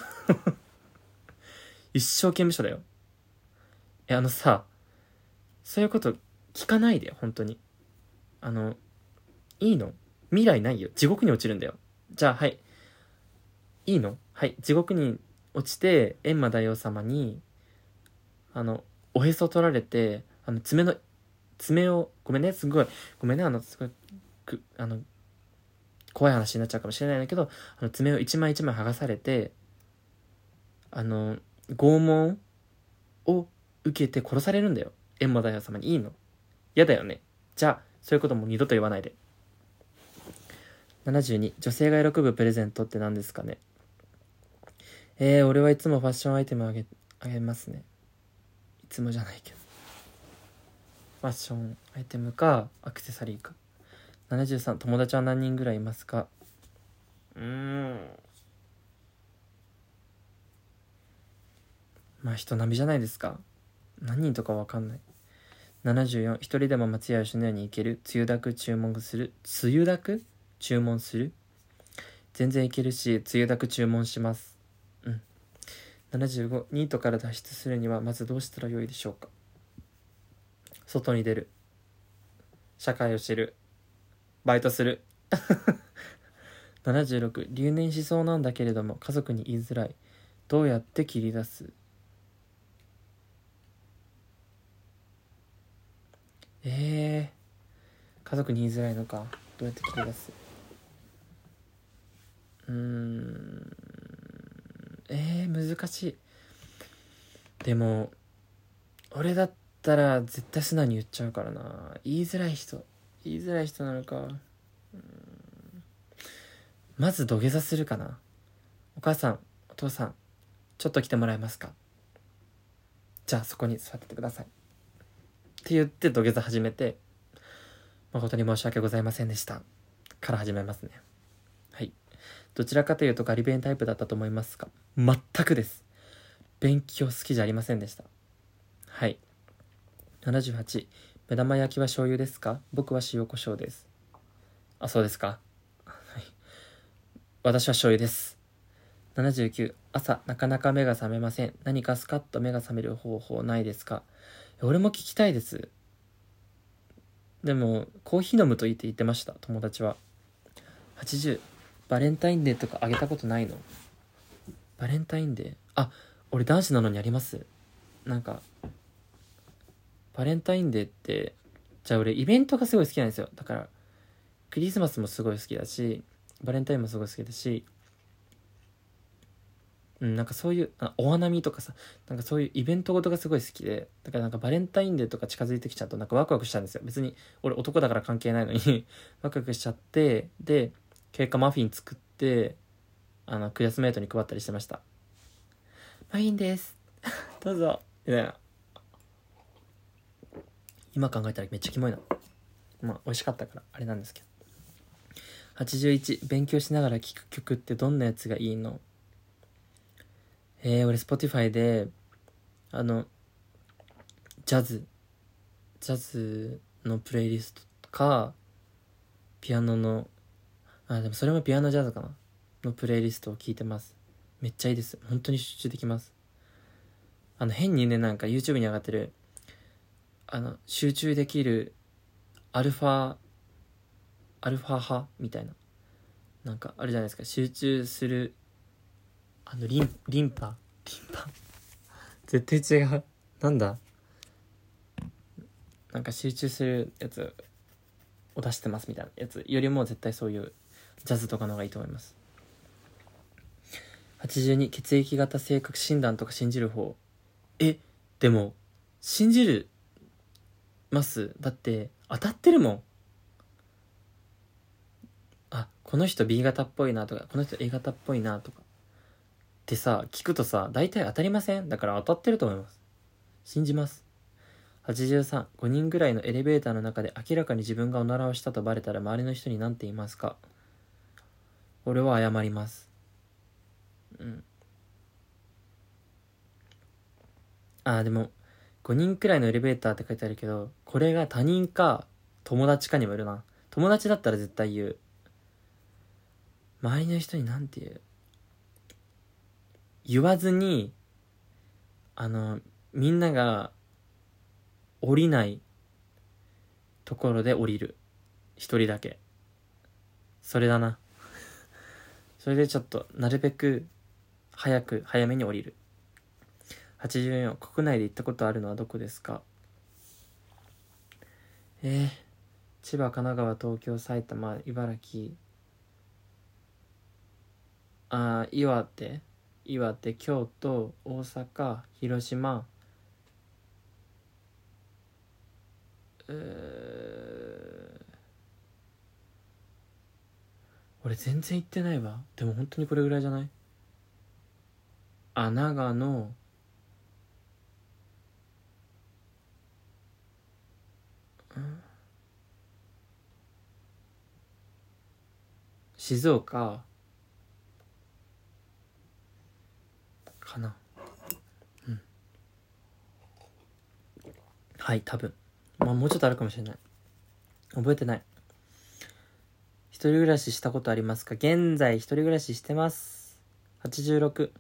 [1.93, 2.81] 一生刑務所だよ。
[4.07, 4.65] えあのさ
[5.65, 6.15] そういうこと
[6.55, 7.59] 聞かないで本当に。
[8.41, 8.77] あの
[9.59, 9.93] いいの？
[10.31, 10.89] 未来ないよ。
[10.95, 11.75] 地獄に落ちるんだよ。
[12.15, 12.61] じゃあはい。
[13.87, 14.19] いいの？
[14.35, 14.55] はい。
[14.61, 15.19] 地獄に
[15.53, 17.41] 落ちて閻魔大王様に
[18.53, 18.85] あの
[19.15, 20.95] おへそ取られてあの爪の
[21.59, 22.87] 爪をごめんねすごい
[23.19, 23.91] ごめんねあのすごい
[24.45, 24.99] くあの
[26.13, 29.53] 怖い話になっちゃうかもしれないんだけどあの爪を一枚一枚剥がされて
[30.91, 31.37] あの
[31.71, 32.39] 拷問
[33.27, 33.47] を
[33.85, 34.93] 受けて殺されるんだよ。
[35.21, 36.13] 閻魔大王様にいいの。
[36.75, 37.21] 嫌だよね。
[37.55, 39.15] じゃあそういうことも二度と言わないで。
[41.07, 43.59] 72女性が喜ぶプレゼントって何ですかね。
[45.19, 46.85] えー、俺はいつもファッションアイテムあげ
[47.21, 47.85] あげますね。
[48.85, 49.66] いつもじゃないけど。
[51.27, 53.53] ファッションアイテムかアクセサリーか。
[54.31, 56.29] 73友達は何人ぐらいいますか？
[57.35, 57.99] うーん。
[62.23, 63.41] まあ人並みじゃないですか。
[64.01, 65.01] 何人とかわかんない。
[65.83, 67.99] 74一人でも松屋吉野家に行ける。
[68.05, 69.33] つゆだく注文する。
[69.43, 70.23] つゆだく？
[70.61, 71.33] 注文する？
[72.35, 74.57] 全然いけるしつゆだく注文します。
[75.03, 75.21] うん。
[76.13, 79.27] 75ニートから脱出するにはまずどうしたらよいでしょうか？
[80.97, 81.51] 外に出る。
[82.79, 83.55] 社会を知る。
[84.47, 85.03] バイトする。
[86.85, 89.95] 76留年しそうなんだけれども家族に言いづらい。
[90.49, 91.71] どうやって切り出す？
[96.65, 99.27] えー、家族に言いづらいのか。
[99.59, 100.33] どうやって切り出す？
[102.69, 103.77] うーん。
[105.11, 106.15] えー、難しい。
[107.65, 108.11] でも
[109.11, 109.53] 俺だっ
[109.87, 111.95] たら絶対素直に言っちゃうからな。
[112.03, 112.85] 言いづらい人。
[113.25, 114.27] 言いづらい人なのか。
[116.99, 118.19] まず土下座するかな。
[118.97, 119.39] お母さん
[119.71, 120.15] お父さん
[120.79, 121.71] ちょっと来てもらえますか？
[123.27, 124.47] じゃあそこに座っててください。
[124.47, 124.49] っ
[125.63, 126.97] て言って土下座始めて
[128.13, 129.63] 誠に申し訳ございませんでした。
[130.21, 130.91] から始めますね。
[131.71, 131.93] はい。
[132.55, 134.67] どちらかというとガリ勉タイプだったと思いますか？
[134.97, 135.85] 全くです。
[136.59, 138.03] 勉強好きじゃありませんでした。
[138.89, 139.19] はい。
[140.27, 140.89] 78
[141.29, 142.59] 目玉焼きは醤油ですか？
[142.73, 143.87] 僕は塩コショウです。
[144.81, 145.39] あそうですか。
[145.85, 146.25] はい。
[147.45, 148.37] 私は醤油です。
[149.15, 151.55] 79朝なかなか目が覚めません。
[151.63, 154.03] 何かスカッと目が覚める方法ないですか？
[154.63, 155.69] 俺も聞きたいです。
[157.45, 159.97] でもコーヒー飲むといいって言ってました友達は。
[160.97, 161.39] 80
[161.89, 163.55] バレンタインデーとかあげたことないの？
[164.77, 165.55] バレンタインデー？
[165.77, 165.93] あ
[166.33, 167.47] 俺男子なのにあります。
[168.05, 168.43] なんか
[170.17, 171.35] バレンタインデーって
[171.85, 173.29] じゃあ俺イベントがすごい好きなんですよ。
[173.35, 173.69] だから
[174.51, 176.03] クリスマスもすごい好きだし
[176.43, 177.65] バレンタインもすごい好きだし
[180.01, 181.73] うん、なんかそういうあお花見とかさ
[182.09, 186.83] なんかそういうイベントごとがすごい好きでだからなんかバレンタインデーとか近づいてきちゃうとなんかワクワクしちゃうんですよ。
[186.85, 188.87] 別に俺男だから関係ないのに
[189.23, 190.73] ワクワクしちゃってで
[191.13, 192.57] 結果マフィン作って
[193.25, 194.81] あのクラスメートに配ったりしてました。
[196.13, 196.77] マフィンです。
[197.41, 197.83] どうぞ。
[198.07, 198.46] みたいな。
[200.97, 201.99] 今考えたらめっちゃキモいな。
[202.81, 204.27] まあ美味しかったからあれなんですけど。
[205.65, 208.81] 81勉強しながら聴く曲ってどんなやつがいいの？
[210.63, 211.89] えー、俺 Spotify で
[212.73, 213.05] あの
[214.47, 214.87] ジャズ
[215.81, 218.33] ジャズのプレイリストか
[219.41, 220.09] ピアノの
[220.89, 222.09] あでもそれもピアノジャズかな？
[222.65, 223.95] のプレイリストを聞いてます。
[224.41, 224.99] めっちゃいいです。
[225.11, 226.13] 本当に集中できます。
[227.39, 229.13] あの変にねなんか YouTube に上がってる
[230.29, 231.75] あの集中できる
[232.53, 233.17] アルファ
[234.41, 235.53] アルファ派みたいな。
[236.45, 237.25] なんかあるじゃないですか。
[237.25, 238.35] 集中する
[239.45, 240.57] あのリンリンパ。
[240.85, 241.27] リンパ？
[242.27, 243.05] 絶対違う。
[243.41, 243.79] なんだ？
[245.93, 247.35] なんか集中するやつ
[248.35, 250.53] を出してますみたいなやつよりも絶対そういう
[251.05, 252.15] ジャズとかの方がいいと思います。
[254.21, 256.97] 82血液型性格診断とか信じる方。
[257.59, 257.79] え？
[258.21, 258.55] でも
[259.01, 259.69] 信じる
[260.97, 261.35] ます。
[261.41, 262.83] だって当たってるもん。
[265.51, 268.61] あこの人 B 型っぽいなとかこの人 A 型っぽいなとか。
[268.61, 268.65] っ
[269.67, 271.69] てさ聞くとさ大体当たりません？
[271.69, 272.81] だから当たってると思います。
[273.45, 274.05] 信じます。
[274.87, 280.37] 835人ぐらいのエレベーターの中で明らかに自分がおならをしたとバレたら周りの人に何て言いますか？
[281.85, 282.89] 俺は謝ります。
[284.19, 284.45] うん。
[287.83, 288.31] あでも
[288.87, 292.07] 5人くらいのエレベーターって書いてあるけどこれが他人か
[292.45, 293.43] 友達かにもよるな。
[293.71, 294.97] 友達だったら絶対言う。
[296.85, 298.01] 周りの人に何て言う？
[300.07, 300.93] 言わずに
[302.15, 302.61] あの
[302.93, 303.73] みんなが
[305.01, 305.61] 降りない
[307.05, 307.97] ところで降りる。
[308.55, 309.19] 一人だけ。
[310.43, 310.97] それだな。
[312.39, 313.85] それでちょっとなるべく
[314.53, 315.75] 早く早めに降りる。
[317.07, 319.43] 84国内で行ったことあるのはどこですか？
[321.83, 322.09] えー、
[322.83, 325.31] 千葉神奈川東京埼玉茨城。
[328.09, 329.21] ああ岩手。
[329.65, 332.67] 岩手京都大阪広島。
[341.05, 342.21] 俺全然行ってないわ。
[342.35, 343.49] でも本当にこれぐらいじゃない？
[345.35, 346.33] あ長野。
[356.09, 356.85] 静岡。
[360.39, 360.77] かな。
[361.89, 362.01] うん。
[364.79, 365.35] はい多分。
[365.81, 366.77] まあもうちょっとあるかもしれない。
[367.75, 368.23] 覚えてない。
[369.91, 371.35] 一人暮らししたことありますか？
[371.35, 373.41] 現在一人暮らししてます。
[373.83, 374.53] 86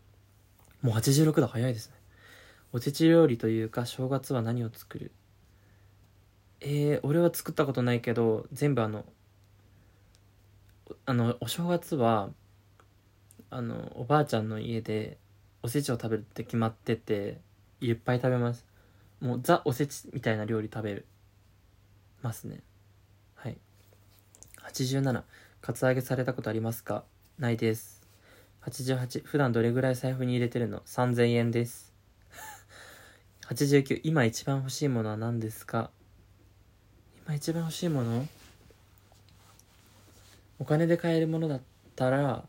[0.82, 1.46] もう86だ。
[1.46, 1.94] 早いですね。
[2.72, 5.12] おせち料理というか正月は何を作る？
[6.60, 9.04] えー、俺は作ったことないけど全部あの
[11.04, 12.30] あのお正月は
[13.50, 15.18] あのおばあちゃんの家で
[15.62, 17.40] おせちを食べるって決まってて
[17.80, 18.64] いっぱい食べます。
[19.20, 21.06] もうザおせちみたいな料理食べる
[22.22, 22.60] ますね。
[23.34, 23.58] はい。
[24.72, 25.22] 87
[25.60, 27.04] カツアゲされたことありますか？
[27.38, 28.02] ないです。
[28.64, 31.92] 88普段どれぐらい財布に入れてるの？3000円です。
[33.48, 35.90] 89今一番欲しいものは何ですか？
[37.24, 38.26] 今一番欲しいもの？
[40.58, 41.62] お金で買えるものだっ
[41.94, 42.46] たら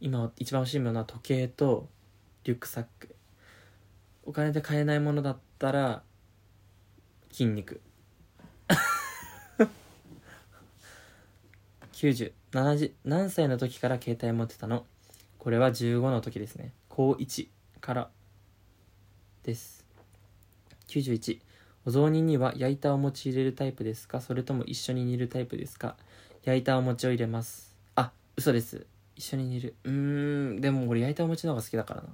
[0.00, 1.88] 今一番欲しいものは時計と
[2.44, 3.14] リュックサック。
[4.24, 6.02] お金で買えないものだったら
[7.30, 7.80] 筋肉。
[11.92, 14.84] 90 70何歳の時から携帯持ってたの？
[15.38, 16.72] これは15の時ですね。
[16.88, 17.48] 高1
[17.80, 18.10] から。
[19.42, 19.84] です。
[20.88, 21.40] 91
[21.86, 24.20] お雑煮には焼いたお餅入れるタイプですか？
[24.20, 25.96] それとも一緒に煮るタイプですか？
[26.44, 27.74] 焼いたお餅を入れます。
[27.96, 28.86] あ嘘です。
[29.16, 29.74] 一緒に煮る。
[29.84, 29.92] うー
[30.58, 30.60] ん。
[30.60, 32.08] でも俺焼いたお餅の方が好きだからな。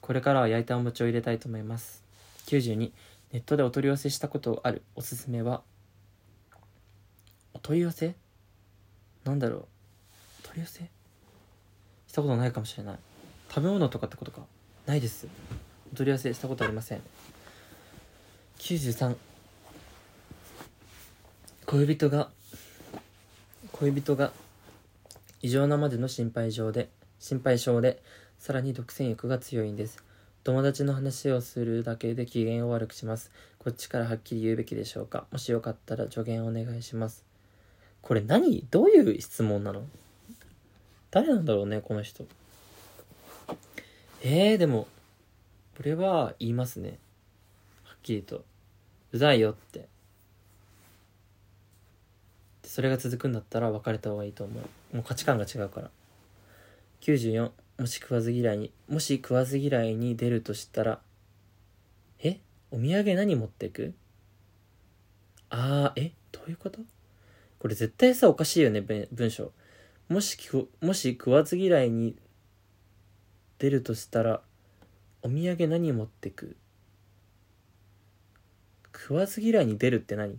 [0.00, 2.02] これからは焼いたお餅を入れたいと思います。
[2.46, 2.92] 92ネ
[3.34, 4.82] ットでお取り寄せしたことある。
[4.96, 5.62] おすすめは。
[7.54, 8.14] お取り寄せ？
[9.24, 9.64] なんだろう。
[10.44, 10.90] お取り寄せ？
[12.08, 12.98] したことないかもしれない。
[13.50, 14.40] 食べ物とかってことか？
[14.86, 15.28] ないです。
[15.92, 17.02] お取り寄せしたことありません。
[18.58, 19.14] 93
[21.66, 22.30] 恋人が
[23.80, 24.30] 恋人が
[25.40, 28.02] 異常なまでの心配性で心配性で
[28.38, 30.04] さらに独占欲が強いんです。
[30.44, 33.30] 友達の話をするだけで機嫌を悪くします。
[33.58, 35.24] こっちからはっきり言うべきでしょうか。
[35.32, 37.24] もしよかったら助言お願いします。
[38.02, 38.66] これ何？
[38.70, 39.82] どういう質問なの？
[41.10, 42.26] 誰なんだろうねこの人。
[44.22, 44.88] えー、でも
[45.78, 46.98] これは言いますね。
[47.84, 48.44] はっきりと。
[49.12, 49.88] うざいよって。
[52.70, 54.60] それが続くんだったら別れた方がいいと思
[54.92, 54.96] う。
[54.96, 55.90] もう価値観が違うから。
[57.00, 57.50] 94
[57.80, 61.00] もし食わず嫌いにもし食わず嫌いに出るとしたら
[62.22, 62.38] え？
[62.70, 63.92] お土産何持ってく
[65.48, 66.12] あーえ？
[66.30, 66.78] どういうこと？
[67.58, 69.50] これ絶対さおかしいよね文章。
[70.08, 70.38] もし
[70.80, 72.14] もし食わず嫌いに
[73.58, 74.42] 出るとしたら
[75.22, 76.54] お土産何持ってく
[78.94, 80.38] 食わず嫌いに出るって何？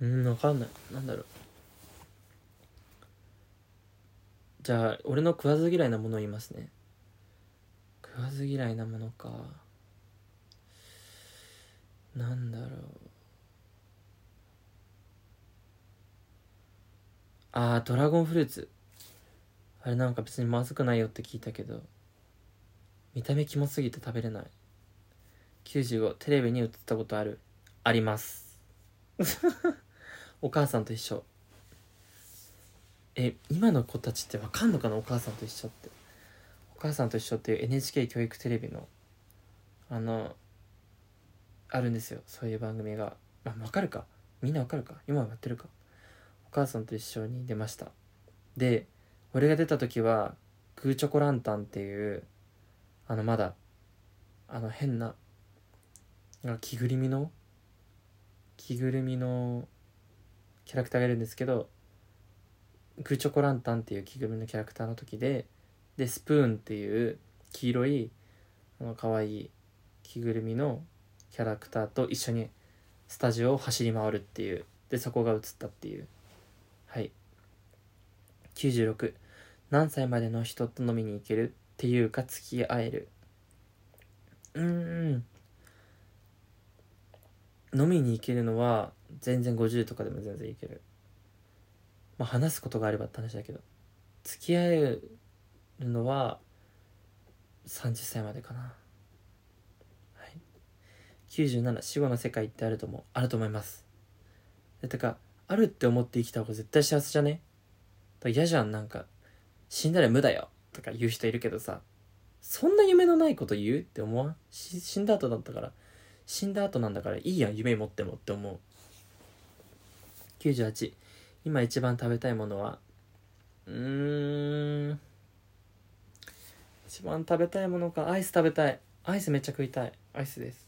[0.00, 0.68] うん分かんない。
[0.92, 1.26] なんだろう。
[4.62, 6.68] じゃあ俺の食わず嫌いなものを言いますね。
[8.04, 9.30] 食わず嫌いなものか。
[12.14, 12.68] なんだろう。
[17.52, 18.68] あードラゴンフルーツ。
[19.82, 21.82] あれなんか別にまずくないよって聞いたけど。
[23.14, 24.44] 見た目キモすぎて食べれない。
[25.64, 27.40] 95テレビに映ったことある。
[27.84, 28.58] あります。
[30.40, 31.24] お母さんと一緒。
[33.16, 34.96] え今の子たちってわかんのかな？
[34.96, 35.90] お母さんと一緒って。
[36.76, 38.86] お母さんと一緒っていう NHK 教育テレビの
[39.90, 40.36] あの
[41.70, 42.20] あるんですよ。
[42.26, 43.16] そういう番組が。
[43.44, 44.04] あ分かるか？
[44.42, 44.94] みんなわかるか？
[45.08, 45.64] 今はやってるか？
[46.50, 47.86] お母さんと一緒に出ました。
[48.56, 48.86] で
[49.34, 50.34] 俺が出た時は
[50.76, 52.22] グーチョコランタンっていう
[53.08, 53.54] あのまだ
[54.48, 55.14] あの変な
[56.60, 57.30] 着ぐるみの
[58.56, 59.66] 着ぐるみの
[60.68, 61.66] キャラクターがいるんですけど
[62.98, 65.46] グーチョコランタンっていう着ぐるみのキャラクターの時で
[65.96, 67.18] でスプーンっていう
[67.52, 68.10] 黄色い
[68.78, 69.50] あの可愛い
[70.02, 70.82] 着ぐるみの
[71.30, 72.50] キャラクターと一緒に
[73.08, 76.06] スタジオを走り回るっていうでそこが映ったっていう。
[76.86, 77.10] はい。
[78.54, 79.14] 96
[79.70, 83.08] 何歳までの人と飲みに行けるっていうか付き合える。
[84.52, 84.64] うー
[85.16, 85.24] ん。
[87.74, 90.80] 飲みに行けるのは全然50とかでも全然いける。
[92.18, 93.60] まあ話すことがあればって話だけど
[94.24, 95.10] 付き合える
[95.80, 96.38] のは
[97.66, 98.60] 30歳までかな。
[98.60, 100.38] はい。
[101.30, 103.86] 97死後の世界ってあると思うあると思います。
[104.88, 107.40] てかあるって思って生きた方が絶対幸せじゃね？
[108.24, 108.70] 嫌じゃん。
[108.70, 109.06] なんか
[109.68, 110.48] 死んだら無だよ。
[110.72, 111.80] とか言う人いるけどさ。
[112.40, 113.78] そんな夢のないこと言う？
[113.78, 114.36] って思わん？
[114.50, 115.72] 死んだ後だったから。
[116.26, 118.58] 死んだ後なんだからいいやん夢持ってもって思う。
[120.38, 120.94] 98
[121.44, 122.78] 今一番食べたいものは？
[123.66, 125.00] うーん。
[126.86, 128.10] 一番食べたいものか。
[128.10, 128.80] アイス食べたい。
[129.04, 129.92] アイスめっちゃ食いたい。
[130.14, 130.66] アイスです。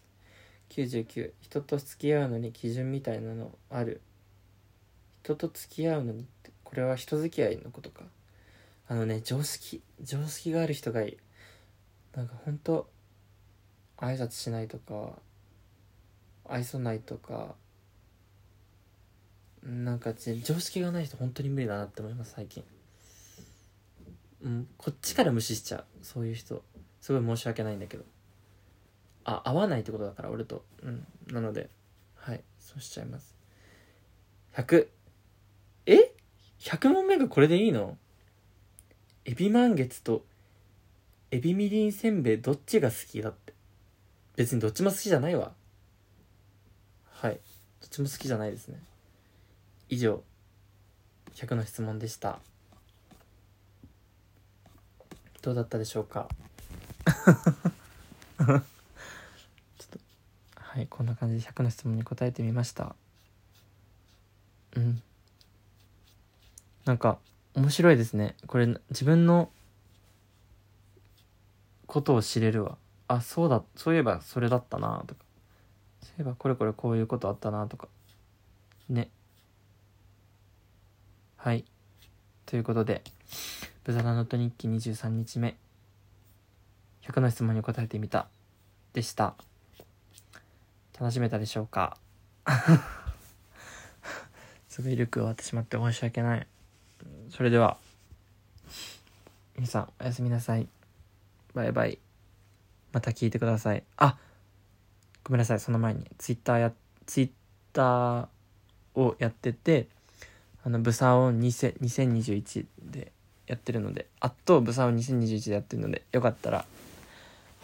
[0.71, 4.01] 99人と付き合うのに基準みたいなのある。
[5.23, 8.05] 人と付き合うのにってこれは人付き合いのことか。
[8.89, 9.83] あのね常識。
[10.03, 11.17] 常識がある人がいい。
[12.15, 12.89] なんかほんと
[13.99, 15.13] 挨拶しないとか
[16.49, 17.55] 愛想ないとか
[19.63, 22.65] なんか常識がない人本当に無理だなって思います最近。
[24.43, 25.85] うんこっちから無視しちゃう。
[26.03, 26.63] そういう人。
[27.01, 28.05] すごい申し訳ないんだけど。
[29.25, 30.65] あ合わないってことだから俺と。
[30.83, 31.69] うんなので。
[32.17, 33.35] はいそうしちゃいます。
[34.55, 34.89] 100
[35.87, 36.15] え
[36.61, 37.99] ？100問目がこれでいいの？
[39.27, 40.25] エビ満月と
[41.31, 43.53] エビみりんせんべいどっちが好きだって。
[44.37, 45.53] 別にどっちも好きじゃないわ。
[47.11, 48.81] はいどっちも好きじゃないですね。
[49.91, 50.23] 以上
[51.35, 52.39] 100の質問でした。
[55.43, 56.29] どうだったでしょうか？
[58.39, 58.63] ちょっ
[59.91, 59.99] と
[60.55, 62.95] はいこんな感じで100の質問に答えてみました。
[64.77, 65.03] うん。
[66.85, 67.19] なんか
[67.55, 68.37] 面白いですね。
[68.47, 69.51] これ自分の
[71.87, 72.79] ことを知れるわ。
[73.09, 75.25] あそうだそういえばそれだったなとか。
[76.03, 77.89] そういえばこれこれこういうことあったなとか。
[78.89, 79.11] ね。
[81.43, 81.65] はい。
[82.45, 83.03] ということで
[83.85, 85.57] 「ブザナノート日記23日目。
[87.01, 88.29] 100の質問に答えてみた」
[88.93, 89.35] でした。
[91.01, 91.97] 楽しめたでしょうか？
[94.69, 96.47] すごいルック終わってしまって申し訳ない。
[97.31, 97.79] それでは
[99.55, 100.69] 皆さんおやすみなさい。
[101.55, 101.99] バイバイ。
[102.93, 103.83] また聞いてください。
[103.97, 104.19] あ
[105.25, 105.61] ごめんなさい。
[105.61, 106.75] その前にツイッターや
[107.07, 107.31] ツイッ
[107.73, 108.29] ター
[108.95, 109.89] をやってて
[110.65, 113.13] あのブサオン2021で
[113.47, 116.65] やってるのであっとブサオン2021でやってるのでよかったら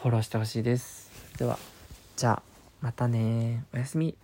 [0.02, 1.10] フォローしてほしいです。
[1.38, 1.58] では
[2.16, 2.42] じゃあ
[2.80, 4.16] またねおやすみ。